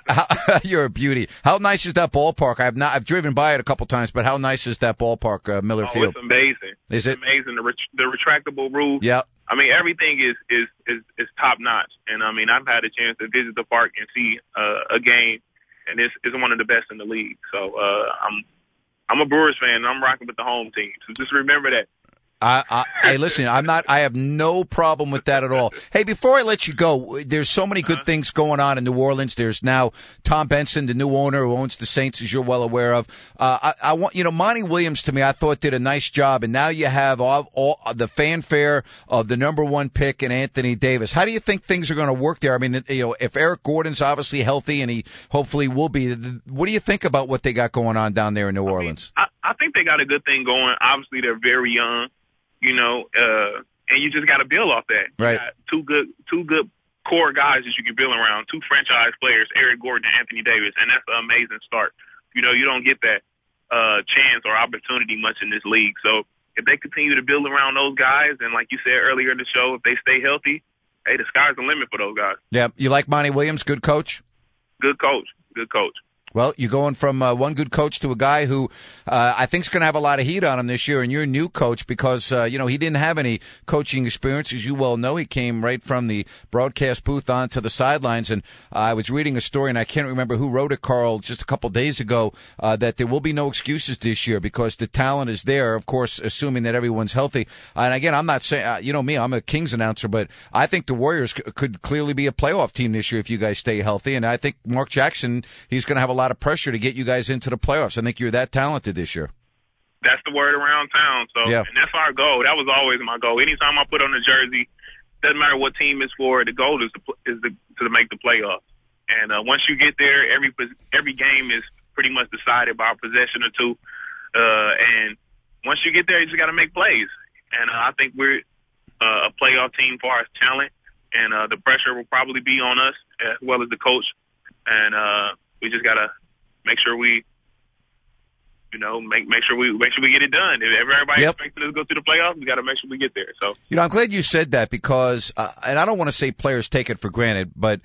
how, 0.08 0.26
how 0.30 0.60
you're 0.64 0.86
a 0.86 0.90
beauty. 0.90 1.28
How 1.44 1.58
nice 1.58 1.86
is 1.86 1.94
that 1.94 2.12
ballpark? 2.12 2.60
I've 2.60 2.76
not, 2.76 2.94
I've 2.96 3.06
driven 3.06 3.34
by 3.34 3.54
it 3.54 3.60
a 3.60 3.64
couple 3.64 3.86
times, 3.86 4.12
but 4.12 4.26
how 4.26 4.38
nice 4.38 4.68
is 4.68 4.78
that 4.80 4.98
ballpark, 4.98 5.50
uh, 5.50 5.62
Miller 5.62 5.84
Oh, 5.86 5.88
Field? 5.88 6.16
it's 6.16 6.18
amazing. 6.24 6.74
Is 6.90 7.08
It's 7.08 7.08
it? 7.08 7.18
amazing? 7.18 7.56
The, 7.56 7.62
ret- 7.62 7.76
the 7.94 8.04
retractable 8.04 8.74
roof. 8.74 9.04
Yeah. 9.04 9.22
I 9.48 9.56
mean, 9.56 9.72
everything 9.72 10.22
is 10.22 10.36
is 10.50 10.68
is, 10.88 11.02
is 11.18 11.28
top 11.38 11.58
notch. 11.60 11.92
And 12.08 12.24
I 12.24 12.32
mean, 12.32 12.50
I've 12.50 12.66
had 12.66 12.86
a 12.86 12.90
chance 12.90 13.18
to 13.20 13.28
visit 13.28 13.54
the 13.56 13.66
park 13.66 13.92
and 14.00 14.08
see 14.16 14.40
uh, 14.56 14.96
a 14.96 15.00
game, 15.02 15.42
and 15.90 16.00
it's 16.00 16.14
it's 16.24 16.34
one 16.34 16.54
of 16.54 16.58
the 16.58 16.64
best 16.64 16.86
in 16.90 16.98
the 16.98 17.04
league. 17.04 17.38
So 17.52 17.76
uh, 17.78 18.06
I'm 18.24 18.46
I'm 19.10 19.20
a 19.20 19.26
Brewers 19.26 19.58
fan. 19.60 19.76
and 19.76 19.86
I'm 19.86 20.02
rocking 20.02 20.28
with 20.28 20.38
the 20.38 20.44
home 20.44 20.72
team. 20.74 20.94
So 21.06 21.12
just 21.18 21.34
remember 21.34 21.70
that. 21.72 21.88
I, 22.42 22.64
I, 22.70 22.86
hey, 23.04 23.18
listen, 23.18 23.48
I'm 23.48 23.66
not. 23.66 23.86
I 23.88 24.00
have 24.00 24.16
no 24.16 24.64
problem 24.64 25.12
with 25.12 25.26
that 25.26 25.44
at 25.44 25.52
all. 25.52 25.72
Hey, 25.92 26.04
before 26.04 26.38
I 26.38 26.42
let 26.42 26.68
you 26.68 26.74
go, 26.74 27.20
there's 27.24 27.50
so 27.50 27.68
many 27.68 27.84
good 27.84 28.04
things 28.04 28.32
going 28.32 28.60
on 28.60 28.80
in 28.80 28.84
New 28.84 28.98
Orleans. 28.98 29.36
There's 29.36 29.62
now 29.64 29.92
Tom 30.24 30.48
Benson, 30.48 30.88
the 30.88 30.96
new 30.96 31.16
owner 31.16 31.44
who 31.44 31.54
owns 31.54 31.78
the 31.78 31.86
Saints, 31.86 32.20
as 32.22 32.34
you're 32.34 32.42
well 32.42 32.64
aware 32.64 32.96
of. 32.96 33.08
Uh, 33.40 33.60
I, 33.62 33.74
I, 33.84 33.94
want 33.94 34.16
you 34.16 34.24
know, 34.24 34.32
Monty 34.32 34.64
Williams 34.64 35.04
to 35.04 35.12
me, 35.12 35.22
I 35.22 35.34
thought 35.34 35.60
did 35.60 35.76
a 35.76 35.80
nice 35.80 36.10
job, 36.10 36.44
and 36.44 36.52
now 36.52 36.70
you 36.70 36.88
have 36.88 37.22
all, 37.22 37.50
all 37.54 37.78
the 37.94 38.08
fanfare 38.08 38.84
of 39.08 39.28
the 39.28 39.38
number 39.38 39.64
one 39.64 39.90
pick 39.90 40.24
and 40.24 40.34
Anthony 40.34 40.76
Davis. 40.76 41.12
How 41.14 41.26
do 41.26 41.32
you 41.32 41.40
think 41.40 41.64
things 41.64 41.92
are 41.92 41.96
going 41.96 42.08
to 42.08 42.14
work 42.14 42.40
there? 42.40 42.56
I 42.56 42.58
mean, 42.58 42.84
you 42.88 43.08
know, 43.08 43.16
if 43.20 43.38
Eric 43.38 43.62
Gordon's 43.62 44.02
obviously 44.02 44.42
healthy 44.42 44.82
and 44.82 44.90
he 44.90 45.06
hopefully 45.30 45.68
will 45.68 45.90
be, 45.90 46.14
what 46.50 46.66
do 46.66 46.72
you 46.72 46.80
think 46.80 47.04
about 47.04 47.28
what 47.28 47.44
they 47.44 47.54
got 47.54 47.72
going 47.72 47.98
on 47.98 48.14
down 48.14 48.34
there 48.34 48.50
in 48.50 48.56
New 48.56 48.68
Orleans? 48.68 49.14
I, 49.16 49.22
mean, 49.22 49.28
I, 49.44 49.50
I 49.52 49.54
think 49.54 49.76
they 49.76 49.84
got 49.84 50.00
a 50.00 50.06
good 50.06 50.26
thing 50.26 50.44
going. 50.44 50.76
Obviously, 50.82 51.22
they're 51.22 51.40
very 51.40 51.72
young 51.72 52.08
you 52.62 52.74
know, 52.74 53.10
uh, 53.12 53.62
and 53.90 54.02
you 54.02 54.10
just 54.10 54.28
got 54.28 54.38
to 54.38 54.46
build 54.46 54.72
off 54.72 54.86
that. 54.88 55.12
Right. 55.20 55.40
two 55.70 55.84
good, 55.84 56.08
two 56.30 56.44
good 56.44 56.70
core 57.08 57.34
guys 57.34 57.66
that 57.66 57.74
you 57.78 57.84
can 57.84 57.96
build 57.96 58.14
around. 58.14 58.48
Two 58.50 58.62
franchise 58.68 59.14
players, 59.20 59.50
Eric 59.56 59.82
Gordon 59.82 60.08
and 60.08 60.16
Anthony 60.22 60.42
Davis, 60.44 60.74
and 60.80 60.90
that's 60.90 61.04
an 61.08 61.20
amazing 61.26 61.60
start. 61.66 61.94
You 62.34 62.42
know, 62.42 62.52
you 62.54 62.66
don't 62.66 62.86
get 62.86 63.02
that 63.02 63.22
uh, 63.74 64.06
chance 64.08 64.46
or 64.46 64.56
opportunity 64.56 65.20
much 65.20 65.38
in 65.42 65.50
this 65.50 65.66
league. 65.66 65.96
So 66.04 66.24
if 66.56 66.66
they 66.66 66.78
continue 66.78 67.16
to 67.16 67.24
build 67.24 67.48
around 67.48 67.76
those 67.76 67.96
guys, 67.96 68.38
and 68.40 68.54
like 68.54 68.68
you 68.72 68.80
said 68.84 68.96
earlier 68.96 69.32
in 69.32 69.38
the 69.38 69.50
show, 69.50 69.76
if 69.76 69.84
they 69.84 69.98
stay 70.02 70.22
healthy, 70.22 70.64
hey, 71.06 71.18
the 71.18 71.26
sky's 71.28 71.56
the 71.56 71.64
limit 71.64 71.90
for 71.90 71.98
those 71.98 72.16
guys. 72.16 72.38
Yeah, 72.52 72.70
you 72.78 72.90
like 72.90 73.08
Monty 73.08 73.30
Williams, 73.30 73.64
good 73.64 73.82
coach. 73.82 74.22
Good 74.82 75.00
coach, 75.00 75.28
good 75.56 75.70
coach. 75.72 75.94
Well, 76.34 76.54
you're 76.56 76.70
going 76.70 76.94
from 76.94 77.22
uh, 77.22 77.34
one 77.36 77.54
good 77.56 77.72
coach 77.72 78.00
to 78.00 78.12
a 78.12 78.16
guy 78.16 78.46
who 78.46 78.70
uh, 79.06 79.34
I 79.38 79.46
think 79.46 79.66
is 79.66 79.70
going 79.70 79.82
to 79.82 79.86
have 79.86 79.96
a 79.96 80.00
lot 80.00 80.20
of 80.20 80.26
heat 80.26 80.46
on 80.46 80.60
him 80.60 80.68
this 80.68 80.88
year, 80.88 81.02
and 81.02 81.12
you're 81.12 81.24
a 81.24 81.28
new 81.28 81.50
coach 81.50 81.86
because 81.86 82.32
uh, 82.32 82.44
you 82.44 82.58
know 82.58 82.68
he 82.68 82.78
didn't 82.78 82.98
have 82.98 83.18
any 83.18 83.42
coaching 83.66 84.06
experience, 84.06 84.54
as 84.54 84.66
you 84.66 84.74
well 84.74 84.96
know. 84.96 85.18
He 85.18 85.26
came 85.26 85.64
right 85.64 85.84
from 85.84 86.08
the 86.08 86.26
broadcast 86.50 87.04
booth 87.04 87.30
onto 87.30 87.60
the 87.60 87.70
sidelines, 87.70 88.32
and 88.32 88.44
I 88.72 88.94
was 88.94 89.10
reading 89.10 89.36
a 89.36 89.42
story, 89.42 89.70
and 89.70 89.78
I 89.78 89.84
can't 89.84 90.08
remember 90.08 90.38
who 90.38 90.50
wrote 90.50 90.72
it, 90.72 90.82
Carl, 90.82 91.20
just 91.20 91.42
a 91.42 91.46
couple 91.46 91.70
days 91.70 92.00
ago, 92.00 92.32
uh, 92.60 92.78
that 92.78 92.96
there 92.96 93.08
will 93.08 93.20
be 93.20 93.34
no 93.34 93.50
excuses 93.50 93.98
this 93.98 94.26
year 94.26 94.40
because 94.40 94.78
the 94.78 94.88
talent 94.88 95.30
is 95.30 95.44
there. 95.44 95.76
Of 95.76 95.86
course, 95.86 96.18
assuming 96.18 96.64
that 96.64 96.76
everyone's 96.76 97.14
healthy. 97.14 97.46
And 97.76 97.94
again, 97.94 98.16
I'm 98.16 98.26
not 98.26 98.44
saying 98.44 98.66
uh, 98.66 98.80
you 98.82 98.94
know 98.94 99.04
me, 99.04 99.18
I'm 99.18 99.34
a 99.34 99.42
Kings 99.42 99.74
announcer, 99.74 100.08
but 100.08 100.30
I 100.54 100.66
think 100.66 100.86
the 100.86 100.94
Warriors 100.94 101.34
c- 101.34 101.44
could 101.56 101.82
clearly 101.82 102.14
be 102.14 102.26
a 102.26 102.32
playoff 102.32 102.72
team 102.72 102.94
this 102.94 103.12
year 103.12 103.20
if 103.20 103.30
you 103.30 103.38
guys 103.38 103.58
stay 103.58 103.82
healthy, 103.82 104.16
and 104.16 104.26
I 104.26 104.38
think 104.38 104.56
Mark 104.66 104.90
Jackson 104.90 105.44
he's 105.70 105.86
going 105.86 105.98
to 105.98 106.02
have 106.02 106.10
a 106.10 106.14
lot 106.22 106.32
of 106.32 106.40
pressure 106.40 106.72
to 106.72 106.80
get 106.80 106.96
you 106.96 107.04
guys 107.04 107.30
into 107.30 107.50
the 107.50 107.58
playoffs. 107.58 107.98
I 107.98 108.02
think 108.02 108.20
you're 108.20 108.32
that 108.32 108.52
talented 108.52 108.96
this 108.96 109.16
year. 109.16 109.30
That's 110.04 110.22
the 110.26 110.34
word 110.34 110.56
around 110.56 110.90
town. 110.90 111.28
So, 111.34 111.50
yeah. 111.50 111.60
and 111.60 111.76
that's 111.78 111.94
our 111.94 112.14
goal. 112.14 112.44
That 112.44 112.58
was 112.58 112.68
always 112.70 113.00
my 113.04 113.18
goal. 113.18 113.40
Anytime 113.40 113.78
I 113.78 113.86
put 113.86 114.02
on 114.02 114.14
a 114.14 114.22
jersey, 114.22 114.70
doesn't 115.22 115.38
matter 115.38 115.58
what 115.58 115.76
team 115.76 116.02
it's 116.02 116.14
for. 116.14 116.44
The 116.44 116.54
goal 116.54 116.84
is 116.84 116.92
to 116.94 117.02
is 117.26 117.38
to, 117.42 117.50
to 117.84 117.90
make 117.90 118.10
the 118.10 118.18
playoffs. 118.18 118.66
And 119.08 119.32
uh, 119.32 119.44
once 119.46 119.62
you 119.70 119.76
get 119.78 119.96
there, 119.98 120.34
every 120.34 120.54
every 120.94 121.14
game 121.14 121.52
is 121.52 121.64
pretty 121.94 122.10
much 122.10 122.30
decided 122.32 122.78
by 122.78 122.94
a 122.94 122.96
possession 122.96 123.44
or 123.44 123.52
two. 123.54 123.78
Uh, 124.34 124.72
and 124.80 125.18
once 125.66 125.80
you 125.86 125.92
get 125.92 126.08
there, 126.08 126.20
you 126.20 126.26
just 126.26 126.38
got 126.38 126.48
to 126.48 126.54
make 126.54 126.74
plays. 126.74 127.08
And 127.54 127.70
uh, 127.70 127.74
I 127.74 127.92
think 127.98 128.14
we're 128.16 128.42
uh, 129.02 129.30
a 129.30 129.32
playoff 129.38 129.76
team 129.78 129.98
for 130.00 130.10
our 130.10 130.26
talent, 130.40 130.72
and 131.14 131.34
uh, 131.34 131.48
the 131.48 131.58
pressure 131.58 131.94
will 131.94 132.06
probably 132.06 132.42
be 132.42 132.60
on 132.60 132.80
us 132.80 132.96
as 133.20 133.38
well 133.42 133.62
as 133.62 133.70
the 133.70 133.78
coach. 133.78 134.06
And 134.66 134.96
uh, 134.96 135.36
we 135.62 135.70
just 135.70 135.84
got 135.84 135.96
to 135.96 136.08
make 136.66 136.80
sure 136.80 136.96
we, 136.96 137.24
you 138.74 138.80
know, 138.80 139.02
make 139.02 139.28
make 139.28 139.44
sure 139.44 139.58
we 139.58 139.72
make 139.72 139.94
sure 139.94 140.02
we 140.02 140.12
get 140.12 140.22
it 140.22 140.32
done. 140.32 140.62
If 140.62 140.70
everybody 140.80 141.22
yep. 141.22 141.36
expects 141.36 141.58
us 141.58 141.64
to 141.64 141.72
go 141.72 141.84
through 141.84 142.02
the 142.02 142.10
playoffs, 142.10 142.38
we 142.38 142.46
got 142.46 142.56
to 142.56 142.64
make 142.64 142.78
sure 142.78 142.90
we 142.90 142.98
get 142.98 143.14
there. 143.14 143.34
So, 143.40 143.56
you 143.70 143.76
know, 143.76 143.84
I'm 143.84 143.90
glad 143.90 144.14
you 144.14 144.24
said 144.24 144.52
that 144.52 144.70
because, 144.70 145.32
uh, 145.36 145.52
and 145.66 145.78
I 145.78 145.86
don't 145.86 145.98
want 145.98 146.08
to 146.08 146.16
say 146.16 146.32
players 146.32 146.70
take 146.70 146.90
it 146.90 147.00
for 147.00 147.10
granted, 147.10 147.52
but 147.56 147.82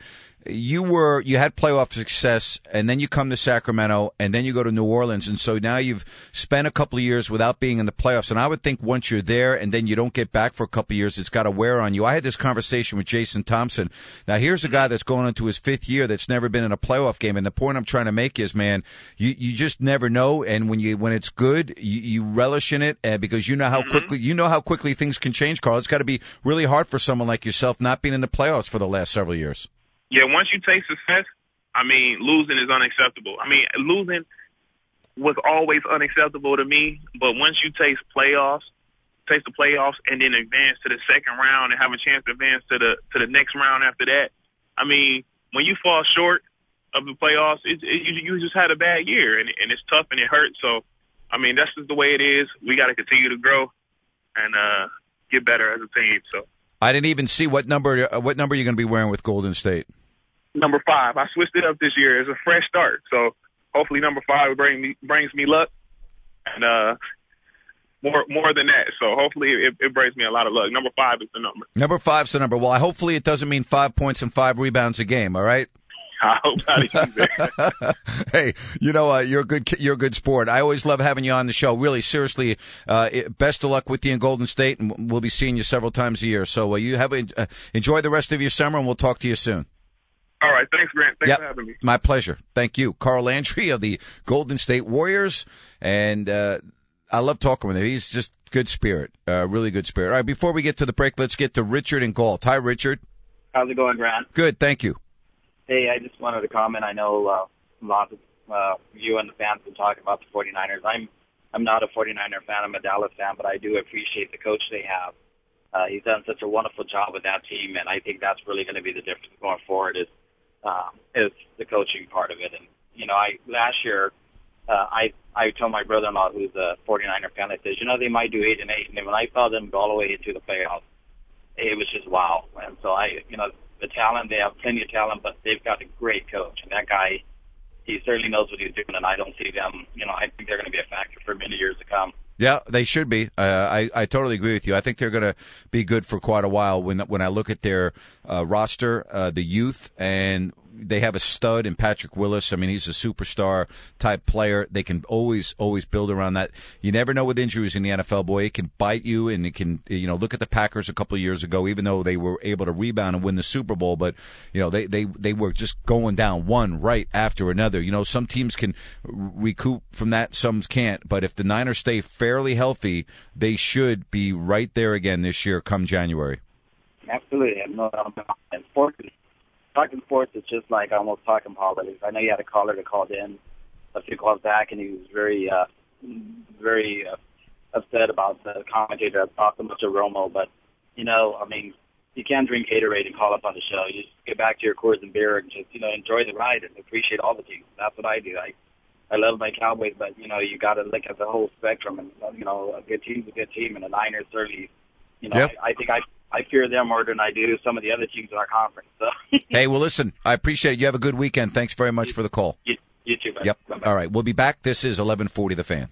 you 0.50 0.82
were 0.82 1.20
you 1.22 1.36
had 1.36 1.56
playoff 1.56 1.92
success 1.92 2.60
and 2.72 2.88
then 2.88 3.00
you 3.00 3.08
come 3.08 3.30
to 3.30 3.36
Sacramento 3.36 4.12
and 4.18 4.34
then 4.34 4.44
you 4.44 4.52
go 4.52 4.62
to 4.62 4.72
New 4.72 4.84
Orleans 4.84 5.28
and 5.28 5.38
so 5.38 5.58
now 5.58 5.76
you've 5.76 6.04
spent 6.32 6.66
a 6.66 6.70
couple 6.70 6.98
of 6.98 7.04
years 7.04 7.30
without 7.30 7.60
being 7.60 7.78
in 7.78 7.86
the 7.86 7.92
playoffs 7.92 8.30
and 8.30 8.38
I 8.38 8.46
would 8.46 8.62
think 8.62 8.82
once 8.82 9.10
you're 9.10 9.22
there 9.22 9.54
and 9.54 9.72
then 9.72 9.86
you 9.86 9.96
don't 9.96 10.12
get 10.12 10.32
back 10.32 10.54
for 10.54 10.64
a 10.64 10.68
couple 10.68 10.94
of 10.94 10.98
years 10.98 11.18
it's 11.18 11.28
got 11.28 11.44
to 11.44 11.50
wear 11.50 11.80
on 11.80 11.94
you. 11.94 12.04
I 12.04 12.14
had 12.14 12.22
this 12.22 12.36
conversation 12.36 12.98
with 12.98 13.06
Jason 13.06 13.44
Thompson. 13.44 13.90
Now 14.26 14.36
here's 14.36 14.64
a 14.64 14.68
guy 14.68 14.88
that's 14.88 15.02
going 15.02 15.26
into 15.26 15.46
his 15.46 15.58
fifth 15.58 15.88
year 15.88 16.06
that's 16.06 16.28
never 16.28 16.48
been 16.48 16.64
in 16.64 16.72
a 16.72 16.76
playoff 16.76 17.18
game 17.18 17.36
and 17.36 17.46
the 17.46 17.50
point 17.50 17.76
I'm 17.76 17.84
trying 17.84 18.06
to 18.06 18.12
make 18.12 18.38
is 18.38 18.54
man 18.54 18.84
you 19.16 19.34
you 19.36 19.54
just 19.54 19.80
never 19.80 20.10
know 20.10 20.42
and 20.42 20.68
when 20.68 20.80
you 20.80 20.96
when 20.96 21.12
it's 21.12 21.30
good 21.30 21.74
you, 21.78 22.00
you 22.00 22.24
relish 22.24 22.72
in 22.72 22.82
it 22.82 22.98
because 23.20 23.48
you 23.48 23.56
know 23.56 23.68
how 23.68 23.80
mm-hmm. 23.80 23.90
quickly 23.90 24.18
you 24.18 24.34
know 24.34 24.48
how 24.48 24.60
quickly 24.60 24.94
things 24.94 25.18
can 25.18 25.32
change 25.32 25.60
Carl. 25.60 25.78
It's 25.78 25.86
got 25.86 25.98
to 25.98 26.04
be 26.04 26.20
really 26.44 26.64
hard 26.64 26.86
for 26.86 26.98
someone 26.98 27.28
like 27.28 27.44
yourself 27.44 27.80
not 27.80 28.02
being 28.02 28.14
in 28.14 28.20
the 28.20 28.28
playoffs 28.28 28.68
for 28.68 28.78
the 28.78 28.88
last 28.88 29.12
several 29.12 29.34
years 29.34 29.68
yeah, 30.10 30.24
once 30.24 30.48
you 30.52 30.60
taste 30.60 30.86
success, 30.88 31.24
I 31.74 31.84
mean, 31.84 32.18
losing 32.20 32.58
is 32.58 32.70
unacceptable. 32.70 33.36
I 33.42 33.48
mean, 33.48 33.66
losing 33.78 34.24
was 35.16 35.36
always 35.44 35.82
unacceptable 35.90 36.56
to 36.56 36.64
me, 36.64 37.00
but 37.18 37.32
once 37.34 37.56
you 37.64 37.70
taste 37.70 38.00
playoffs, 38.16 38.64
taste 39.28 39.44
the 39.44 39.52
playoffs, 39.52 39.96
and 40.06 40.20
then 40.20 40.34
advance 40.34 40.78
to 40.84 40.88
the 40.88 40.98
second 41.06 41.36
round 41.36 41.72
and 41.72 41.80
have 41.80 41.92
a 41.92 41.98
chance 41.98 42.24
to 42.26 42.32
advance 42.32 42.62
to 42.70 42.78
the 42.78 42.96
to 43.12 43.26
the 43.26 43.30
next 43.30 43.54
round 43.54 43.82
after 43.82 44.06
that, 44.06 44.30
I 44.76 44.84
mean, 44.84 45.24
when 45.52 45.64
you 45.64 45.74
fall 45.82 46.04
short 46.14 46.42
of 46.94 47.04
the 47.04 47.14
playoffs, 47.14 47.60
it, 47.64 47.80
it, 47.82 48.22
you, 48.22 48.34
you 48.36 48.40
just 48.40 48.54
had 48.54 48.70
a 48.70 48.76
bad 48.76 49.08
year, 49.08 49.38
and, 49.38 49.48
and 49.48 49.72
it's 49.72 49.82
tough 49.90 50.06
and 50.10 50.20
it 50.20 50.28
hurts. 50.28 50.56
So, 50.60 50.84
I 51.30 51.38
mean, 51.38 51.56
that's 51.56 51.74
just 51.74 51.88
the 51.88 51.94
way 51.94 52.14
it 52.14 52.20
is. 52.20 52.48
We 52.66 52.76
got 52.76 52.86
to 52.86 52.94
continue 52.94 53.30
to 53.30 53.38
grow 53.38 53.72
and 54.36 54.54
uh, 54.54 54.88
get 55.30 55.44
better 55.44 55.74
as 55.74 55.80
a 55.80 55.88
team. 55.98 56.20
So. 56.32 56.46
I 56.80 56.92
didn't 56.92 57.06
even 57.06 57.26
see 57.26 57.46
what 57.46 57.66
number. 57.66 58.08
Uh, 58.12 58.20
what 58.20 58.36
number 58.36 58.54
you're 58.54 58.64
going 58.64 58.76
to 58.76 58.80
be 58.80 58.84
wearing 58.84 59.10
with 59.10 59.22
Golden 59.22 59.54
State? 59.54 59.86
Number 60.54 60.82
five. 60.86 61.16
I 61.16 61.26
switched 61.34 61.56
it 61.56 61.64
up 61.64 61.78
this 61.78 61.96
year. 61.96 62.20
It's 62.20 62.30
a 62.30 62.36
fresh 62.44 62.66
start, 62.68 63.02
so 63.10 63.34
hopefully 63.74 64.00
number 64.00 64.22
five 64.26 64.56
bring 64.56 64.80
me, 64.80 64.96
brings 65.02 65.32
me 65.34 65.44
luck, 65.46 65.68
and 66.46 66.64
uh, 66.64 66.96
more 68.02 68.24
more 68.28 68.54
than 68.54 68.66
that. 68.66 68.92
So 68.98 69.14
hopefully 69.14 69.50
it, 69.50 69.74
it, 69.80 69.94
brings 69.94 70.16
me 70.16 70.24
a 70.24 70.30
lot 70.30 70.46
of 70.46 70.52
luck. 70.52 70.70
Number 70.70 70.90
five 70.96 71.18
is 71.20 71.28
the 71.34 71.40
number. 71.40 71.66
Number 71.74 71.98
five's 71.98 72.32
the 72.32 72.38
number. 72.38 72.56
Well, 72.56 72.78
hopefully 72.78 73.16
it 73.16 73.24
doesn't 73.24 73.48
mean 73.48 73.62
five 73.62 73.94
points 73.94 74.22
and 74.22 74.32
five 74.32 74.58
rebounds 74.58 74.98
a 75.00 75.04
game. 75.04 75.36
All 75.36 75.42
right. 75.42 75.68
I 76.22 76.38
hope 76.42 76.60
not 76.66 78.30
hey, 78.32 78.54
you 78.80 78.92
know, 78.92 79.10
uh, 79.10 79.20
you're 79.20 79.42
a 79.42 79.44
good, 79.44 79.70
you're 79.78 79.94
a 79.94 79.98
good 79.98 80.14
sport. 80.14 80.48
I 80.48 80.60
always 80.60 80.86
love 80.86 81.00
having 81.00 81.24
you 81.24 81.32
on 81.32 81.46
the 81.46 81.52
show. 81.52 81.74
Really, 81.76 82.00
seriously, 82.00 82.56
uh, 82.88 83.10
best 83.38 83.64
of 83.64 83.70
luck 83.70 83.88
with 83.88 84.04
you 84.04 84.12
in 84.12 84.18
Golden 84.18 84.46
State, 84.46 84.80
and 84.80 85.10
we'll 85.10 85.20
be 85.20 85.28
seeing 85.28 85.56
you 85.56 85.62
several 85.62 85.90
times 85.90 86.22
a 86.22 86.26
year. 86.26 86.46
So 86.46 86.72
uh, 86.72 86.76
you 86.76 86.96
have 86.96 87.12
uh, 87.12 87.46
enjoy 87.74 88.00
the 88.00 88.10
rest 88.10 88.32
of 88.32 88.40
your 88.40 88.50
summer, 88.50 88.78
and 88.78 88.86
we'll 88.86 88.96
talk 88.96 89.18
to 89.20 89.28
you 89.28 89.36
soon. 89.36 89.66
All 90.42 90.52
right, 90.52 90.66
thanks, 90.70 90.92
Grant. 90.92 91.18
Thanks 91.18 91.30
yep. 91.30 91.38
for 91.38 91.44
having 91.44 91.66
me. 91.66 91.74
My 91.82 91.96
pleasure. 91.96 92.38
Thank 92.54 92.76
you, 92.76 92.92
Carl 92.94 93.24
Landry 93.24 93.70
of 93.70 93.80
the 93.80 93.98
Golden 94.26 94.58
State 94.58 94.86
Warriors, 94.86 95.46
and 95.80 96.28
uh, 96.28 96.58
I 97.10 97.20
love 97.20 97.38
talking 97.38 97.68
with 97.68 97.76
him. 97.76 97.84
He's 97.84 98.10
just 98.10 98.32
good 98.50 98.68
spirit, 98.68 99.12
uh, 99.26 99.46
really 99.48 99.70
good 99.70 99.86
spirit. 99.86 100.10
All 100.10 100.16
right, 100.16 100.26
before 100.26 100.52
we 100.52 100.62
get 100.62 100.76
to 100.78 100.86
the 100.86 100.92
break, 100.92 101.18
let's 101.18 101.36
get 101.36 101.54
to 101.54 101.62
Richard 101.62 102.02
and 102.02 102.14
Galt. 102.14 102.44
Hi, 102.44 102.56
Richard. 102.56 103.00
How's 103.54 103.70
it 103.70 103.74
going, 103.74 103.96
Grant? 103.96 104.32
Good, 104.34 104.60
thank 104.60 104.82
you. 104.82 104.96
Hey, 105.68 105.90
I 105.90 105.98
just 105.98 106.20
wanted 106.20 106.42
to 106.42 106.48
comment. 106.48 106.84
I 106.84 106.92
know 106.92 107.26
uh, 107.26 107.46
lots 107.82 108.12
of 108.12 108.18
uh, 108.52 108.74
you 108.94 109.18
and 109.18 109.28
the 109.28 109.32
fans 109.32 109.60
been 109.64 109.74
talking 109.74 110.02
about 110.02 110.20
the 110.20 110.26
49ers. 110.32 110.84
I'm 110.84 111.08
I'm 111.52 111.64
not 111.64 111.82
a 111.82 111.88
49er 111.88 112.44
fan. 112.46 112.62
I'm 112.62 112.74
a 112.74 112.80
Dallas 112.80 113.10
fan, 113.16 113.34
but 113.36 113.46
I 113.46 113.56
do 113.56 113.76
appreciate 113.78 114.30
the 114.30 114.38
coach 114.38 114.62
they 114.70 114.82
have. 114.82 115.14
Uh, 115.72 115.86
he's 115.88 116.02
done 116.04 116.22
such 116.26 116.42
a 116.42 116.48
wonderful 116.48 116.84
job 116.84 117.10
with 117.12 117.24
that 117.24 117.44
team, 117.44 117.76
and 117.76 117.88
I 117.88 117.98
think 117.98 118.20
that's 118.20 118.40
really 118.46 118.62
going 118.62 118.76
to 118.76 118.82
be 118.82 118.92
the 118.92 119.00
difference 119.00 119.34
going 119.40 119.58
forward. 119.66 119.96
Is 119.96 120.06
um, 120.62 121.00
is 121.14 121.32
the 121.58 121.64
coaching 121.64 122.06
part 122.12 122.30
of 122.30 122.38
it. 122.38 122.52
And 122.52 122.68
you 122.94 123.06
know, 123.06 123.14
I 123.14 123.38
last 123.48 123.76
year 123.84 124.12
uh, 124.68 124.86
I 124.90 125.12
I 125.34 125.50
told 125.50 125.72
my 125.72 125.82
brother-in-law 125.82 126.30
who's 126.32 126.54
a 126.54 126.76
49er 126.88 127.34
fan, 127.36 127.50
I 127.50 127.58
said, 127.64 127.74
you 127.78 127.86
know, 127.86 127.98
they 127.98 128.08
might 128.08 128.30
do 128.30 128.42
eight 128.44 128.60
and 128.60 128.70
eight, 128.70 128.88
and 128.88 129.04
when 129.04 129.14
I 129.14 129.28
saw 129.34 129.48
them 129.48 129.68
go 129.70 129.78
all 129.78 129.88
the 129.88 129.94
way 129.94 130.12
into 130.12 130.32
the 130.32 130.40
playoffs, 130.40 130.86
it 131.56 131.76
was 131.76 131.88
just 131.92 132.08
wow. 132.08 132.44
And 132.64 132.76
so 132.82 132.90
I, 132.90 133.18
you 133.28 133.36
know, 133.36 133.50
the 133.80 133.88
talent. 133.88 134.30
They 134.30 134.36
have 134.36 134.56
plenty 134.58 134.82
of 134.82 134.90
talent, 134.90 135.22
but 135.22 135.36
they've 135.44 135.62
got 135.62 135.82
a 135.82 135.86
great 135.98 136.30
coach, 136.30 136.60
and 136.62 136.72
that 136.72 136.88
guy, 136.88 137.22
he 137.84 138.00
certainly 138.04 138.28
knows 138.28 138.50
what 138.50 138.60
he's 138.60 138.74
doing. 138.74 138.94
And 138.94 139.06
I 139.06 139.16
don't 139.16 139.34
see 139.38 139.50
them. 139.50 139.86
You 139.94 140.06
know, 140.06 140.12
I 140.12 140.28
think 140.36 140.48
they're 140.48 140.58
going 140.58 140.66
to 140.66 140.72
be 140.72 140.78
a 140.78 140.90
factor 140.90 141.18
for 141.24 141.34
many 141.34 141.56
years 141.56 141.76
to 141.78 141.84
come. 141.84 142.12
Yeah, 142.38 142.60
they 142.68 142.84
should 142.84 143.08
be. 143.08 143.30
Uh, 143.38 143.68
I 143.70 143.90
I 143.94 144.06
totally 144.06 144.34
agree 144.34 144.52
with 144.52 144.66
you. 144.66 144.74
I 144.76 144.80
think 144.80 144.98
they're 144.98 145.10
going 145.10 145.22
to 145.22 145.34
be 145.70 145.84
good 145.84 146.04
for 146.04 146.20
quite 146.20 146.44
a 146.44 146.48
while. 146.48 146.82
When 146.82 147.00
when 147.00 147.22
I 147.22 147.28
look 147.28 147.48
at 147.48 147.62
their 147.62 147.92
uh, 148.28 148.44
roster, 148.46 149.06
uh, 149.10 149.30
the 149.30 149.42
youth, 149.42 149.90
and 149.96 150.52
they 150.78 151.00
have 151.00 151.14
a 151.14 151.20
stud 151.20 151.66
in 151.66 151.74
Patrick 151.74 152.16
Willis. 152.16 152.52
I 152.52 152.56
mean, 152.56 152.70
he's 152.70 152.88
a 152.88 152.92
superstar 152.92 153.66
type 153.98 154.26
player. 154.26 154.66
They 154.70 154.82
can 154.82 155.04
always 155.08 155.54
always 155.58 155.84
build 155.84 156.10
around 156.10 156.34
that. 156.34 156.50
You 156.80 156.92
never 156.92 157.14
know 157.14 157.24
with 157.24 157.38
injuries 157.38 157.74
in 157.74 157.82
the 157.82 157.90
NFL, 157.90 158.26
boy. 158.26 158.44
It 158.44 158.54
can 158.54 158.70
bite 158.78 159.04
you, 159.04 159.28
and 159.28 159.46
it 159.46 159.54
can 159.54 159.82
you 159.88 160.06
know 160.06 160.14
look 160.14 160.34
at 160.34 160.40
the 160.40 160.46
Packers 160.46 160.88
a 160.88 160.94
couple 160.94 161.14
of 161.14 161.20
years 161.20 161.42
ago. 161.42 161.66
Even 161.66 161.84
though 161.84 162.02
they 162.02 162.16
were 162.16 162.38
able 162.42 162.66
to 162.66 162.72
rebound 162.72 163.16
and 163.16 163.24
win 163.24 163.36
the 163.36 163.42
Super 163.42 163.74
Bowl, 163.74 163.96
but 163.96 164.14
you 164.52 164.60
know 164.60 164.70
they 164.70 164.86
they 164.86 165.04
they 165.04 165.32
were 165.32 165.52
just 165.52 165.82
going 165.86 166.14
down 166.14 166.46
one 166.46 166.80
right 166.80 167.08
after 167.12 167.50
another. 167.50 167.80
You 167.80 167.92
know, 167.92 168.04
some 168.04 168.26
teams 168.26 168.56
can 168.56 168.74
recoup 169.02 169.82
from 169.92 170.10
that, 170.10 170.34
some 170.34 170.62
can't. 170.62 171.08
But 171.08 171.24
if 171.24 171.34
the 171.34 171.44
Niners 171.44 171.78
stay 171.78 172.00
fairly 172.00 172.54
healthy, 172.54 173.06
they 173.34 173.56
should 173.56 174.10
be 174.10 174.32
right 174.32 174.72
there 174.74 174.94
again 174.94 175.22
this 175.22 175.44
year, 175.46 175.60
come 175.60 175.86
January. 175.86 176.40
Absolutely, 177.08 177.62
no 177.70 177.90
doubt 177.90 178.08
about 178.08 178.36
it. 178.52 178.64
Sports, 178.70 178.98
talking 179.76 180.00
sports 180.06 180.32
is 180.34 180.42
just 180.48 180.68
like 180.70 180.90
almost 180.90 181.24
talking 181.24 181.54
politics. 181.54 181.98
I 182.04 182.10
know 182.10 182.20
you 182.20 182.30
had 182.30 182.40
a 182.40 182.44
caller 182.44 182.74
that 182.74 182.86
called 182.86 183.10
in 183.10 183.38
a 183.94 184.02
few 184.02 184.16
calls 184.16 184.40
back, 184.40 184.72
and 184.72 184.80
he 184.80 184.88
was 184.88 185.06
very, 185.12 185.50
uh, 185.50 185.66
very 186.60 187.06
uh, 187.06 187.16
upset 187.74 188.10
about 188.10 188.42
the 188.42 188.64
commentator 188.72 189.20
that 189.20 189.36
talked 189.36 189.62
much 189.62 189.82
of 189.82 189.92
Romo. 189.92 190.32
But 190.32 190.48
you 190.96 191.04
know, 191.04 191.38
I 191.40 191.46
mean, 191.46 191.74
you 192.14 192.24
can't 192.24 192.48
drink 192.48 192.68
Gatorade 192.68 193.06
and 193.06 193.14
call 193.14 193.34
up 193.34 193.44
on 193.44 193.54
the 193.54 193.60
show. 193.70 193.84
You 193.86 194.02
just 194.02 194.14
get 194.26 194.38
back 194.38 194.58
to 194.60 194.66
your 194.66 194.74
Coors 194.74 195.02
and 195.02 195.12
beer 195.12 195.38
and 195.38 195.50
just 195.50 195.66
you 195.72 195.80
know 195.80 195.92
enjoy 195.92 196.24
the 196.24 196.32
ride 196.32 196.64
and 196.64 196.76
appreciate 196.78 197.20
all 197.20 197.34
the 197.34 197.42
teams. 197.42 197.64
That's 197.78 197.96
what 197.96 198.06
I 198.06 198.18
do. 198.18 198.36
I 198.38 198.54
I 199.14 199.16
love 199.18 199.38
my 199.38 199.50
Cowboys, 199.50 199.94
but 199.98 200.18
you 200.18 200.26
know 200.26 200.38
you 200.38 200.58
got 200.58 200.74
to 200.74 200.82
look 200.82 201.02
at 201.08 201.18
the 201.18 201.26
whole 201.26 201.50
spectrum. 201.58 201.98
And 201.98 202.10
you 202.38 202.44
know, 202.44 202.74
a 202.76 202.82
good 202.82 203.02
team's 203.02 203.28
a 203.28 203.32
good 203.32 203.50
team, 203.52 203.76
and 203.76 203.84
the 203.84 203.88
Niners 203.90 204.26
certainly. 204.32 204.70
You 205.20 205.30
know, 205.30 205.38
Yep. 205.38 205.52
I, 205.62 205.68
I 205.70 205.72
think 205.72 205.88
I 205.88 206.00
I 206.32 206.42
fear 206.50 206.68
them 206.68 206.88
more 206.88 207.04
than 207.04 207.20
I 207.20 207.30
do 207.30 207.56
some 207.64 207.76
of 207.76 207.82
the 207.82 207.92
other 207.92 208.06
teams 208.06 208.28
in 208.32 208.36
our 208.38 208.46
conference. 208.46 208.88
So 208.98 209.06
Hey, 209.48 209.66
well, 209.66 209.80
listen, 209.80 210.12
I 210.24 210.32
appreciate 210.32 210.72
it. 210.72 210.78
You 210.80 210.86
have 210.86 210.94
a 210.94 210.98
good 210.98 211.14
weekend. 211.14 211.54
Thanks 211.54 211.74
very 211.74 211.92
much 211.92 212.12
for 212.12 212.22
the 212.22 212.28
call. 212.28 212.58
you, 212.64 212.76
you 213.04 213.16
too. 213.16 213.32
man. 213.32 213.44
Yep. 213.44 213.58
Bye-bye. 213.68 213.86
All 213.90 213.94
right, 213.94 214.10
we'll 214.10 214.22
be 214.24 214.32
back. 214.32 214.62
This 214.62 214.80
is 214.84 214.98
1140 214.98 215.54
The 215.54 215.64
Fan. 215.64 215.88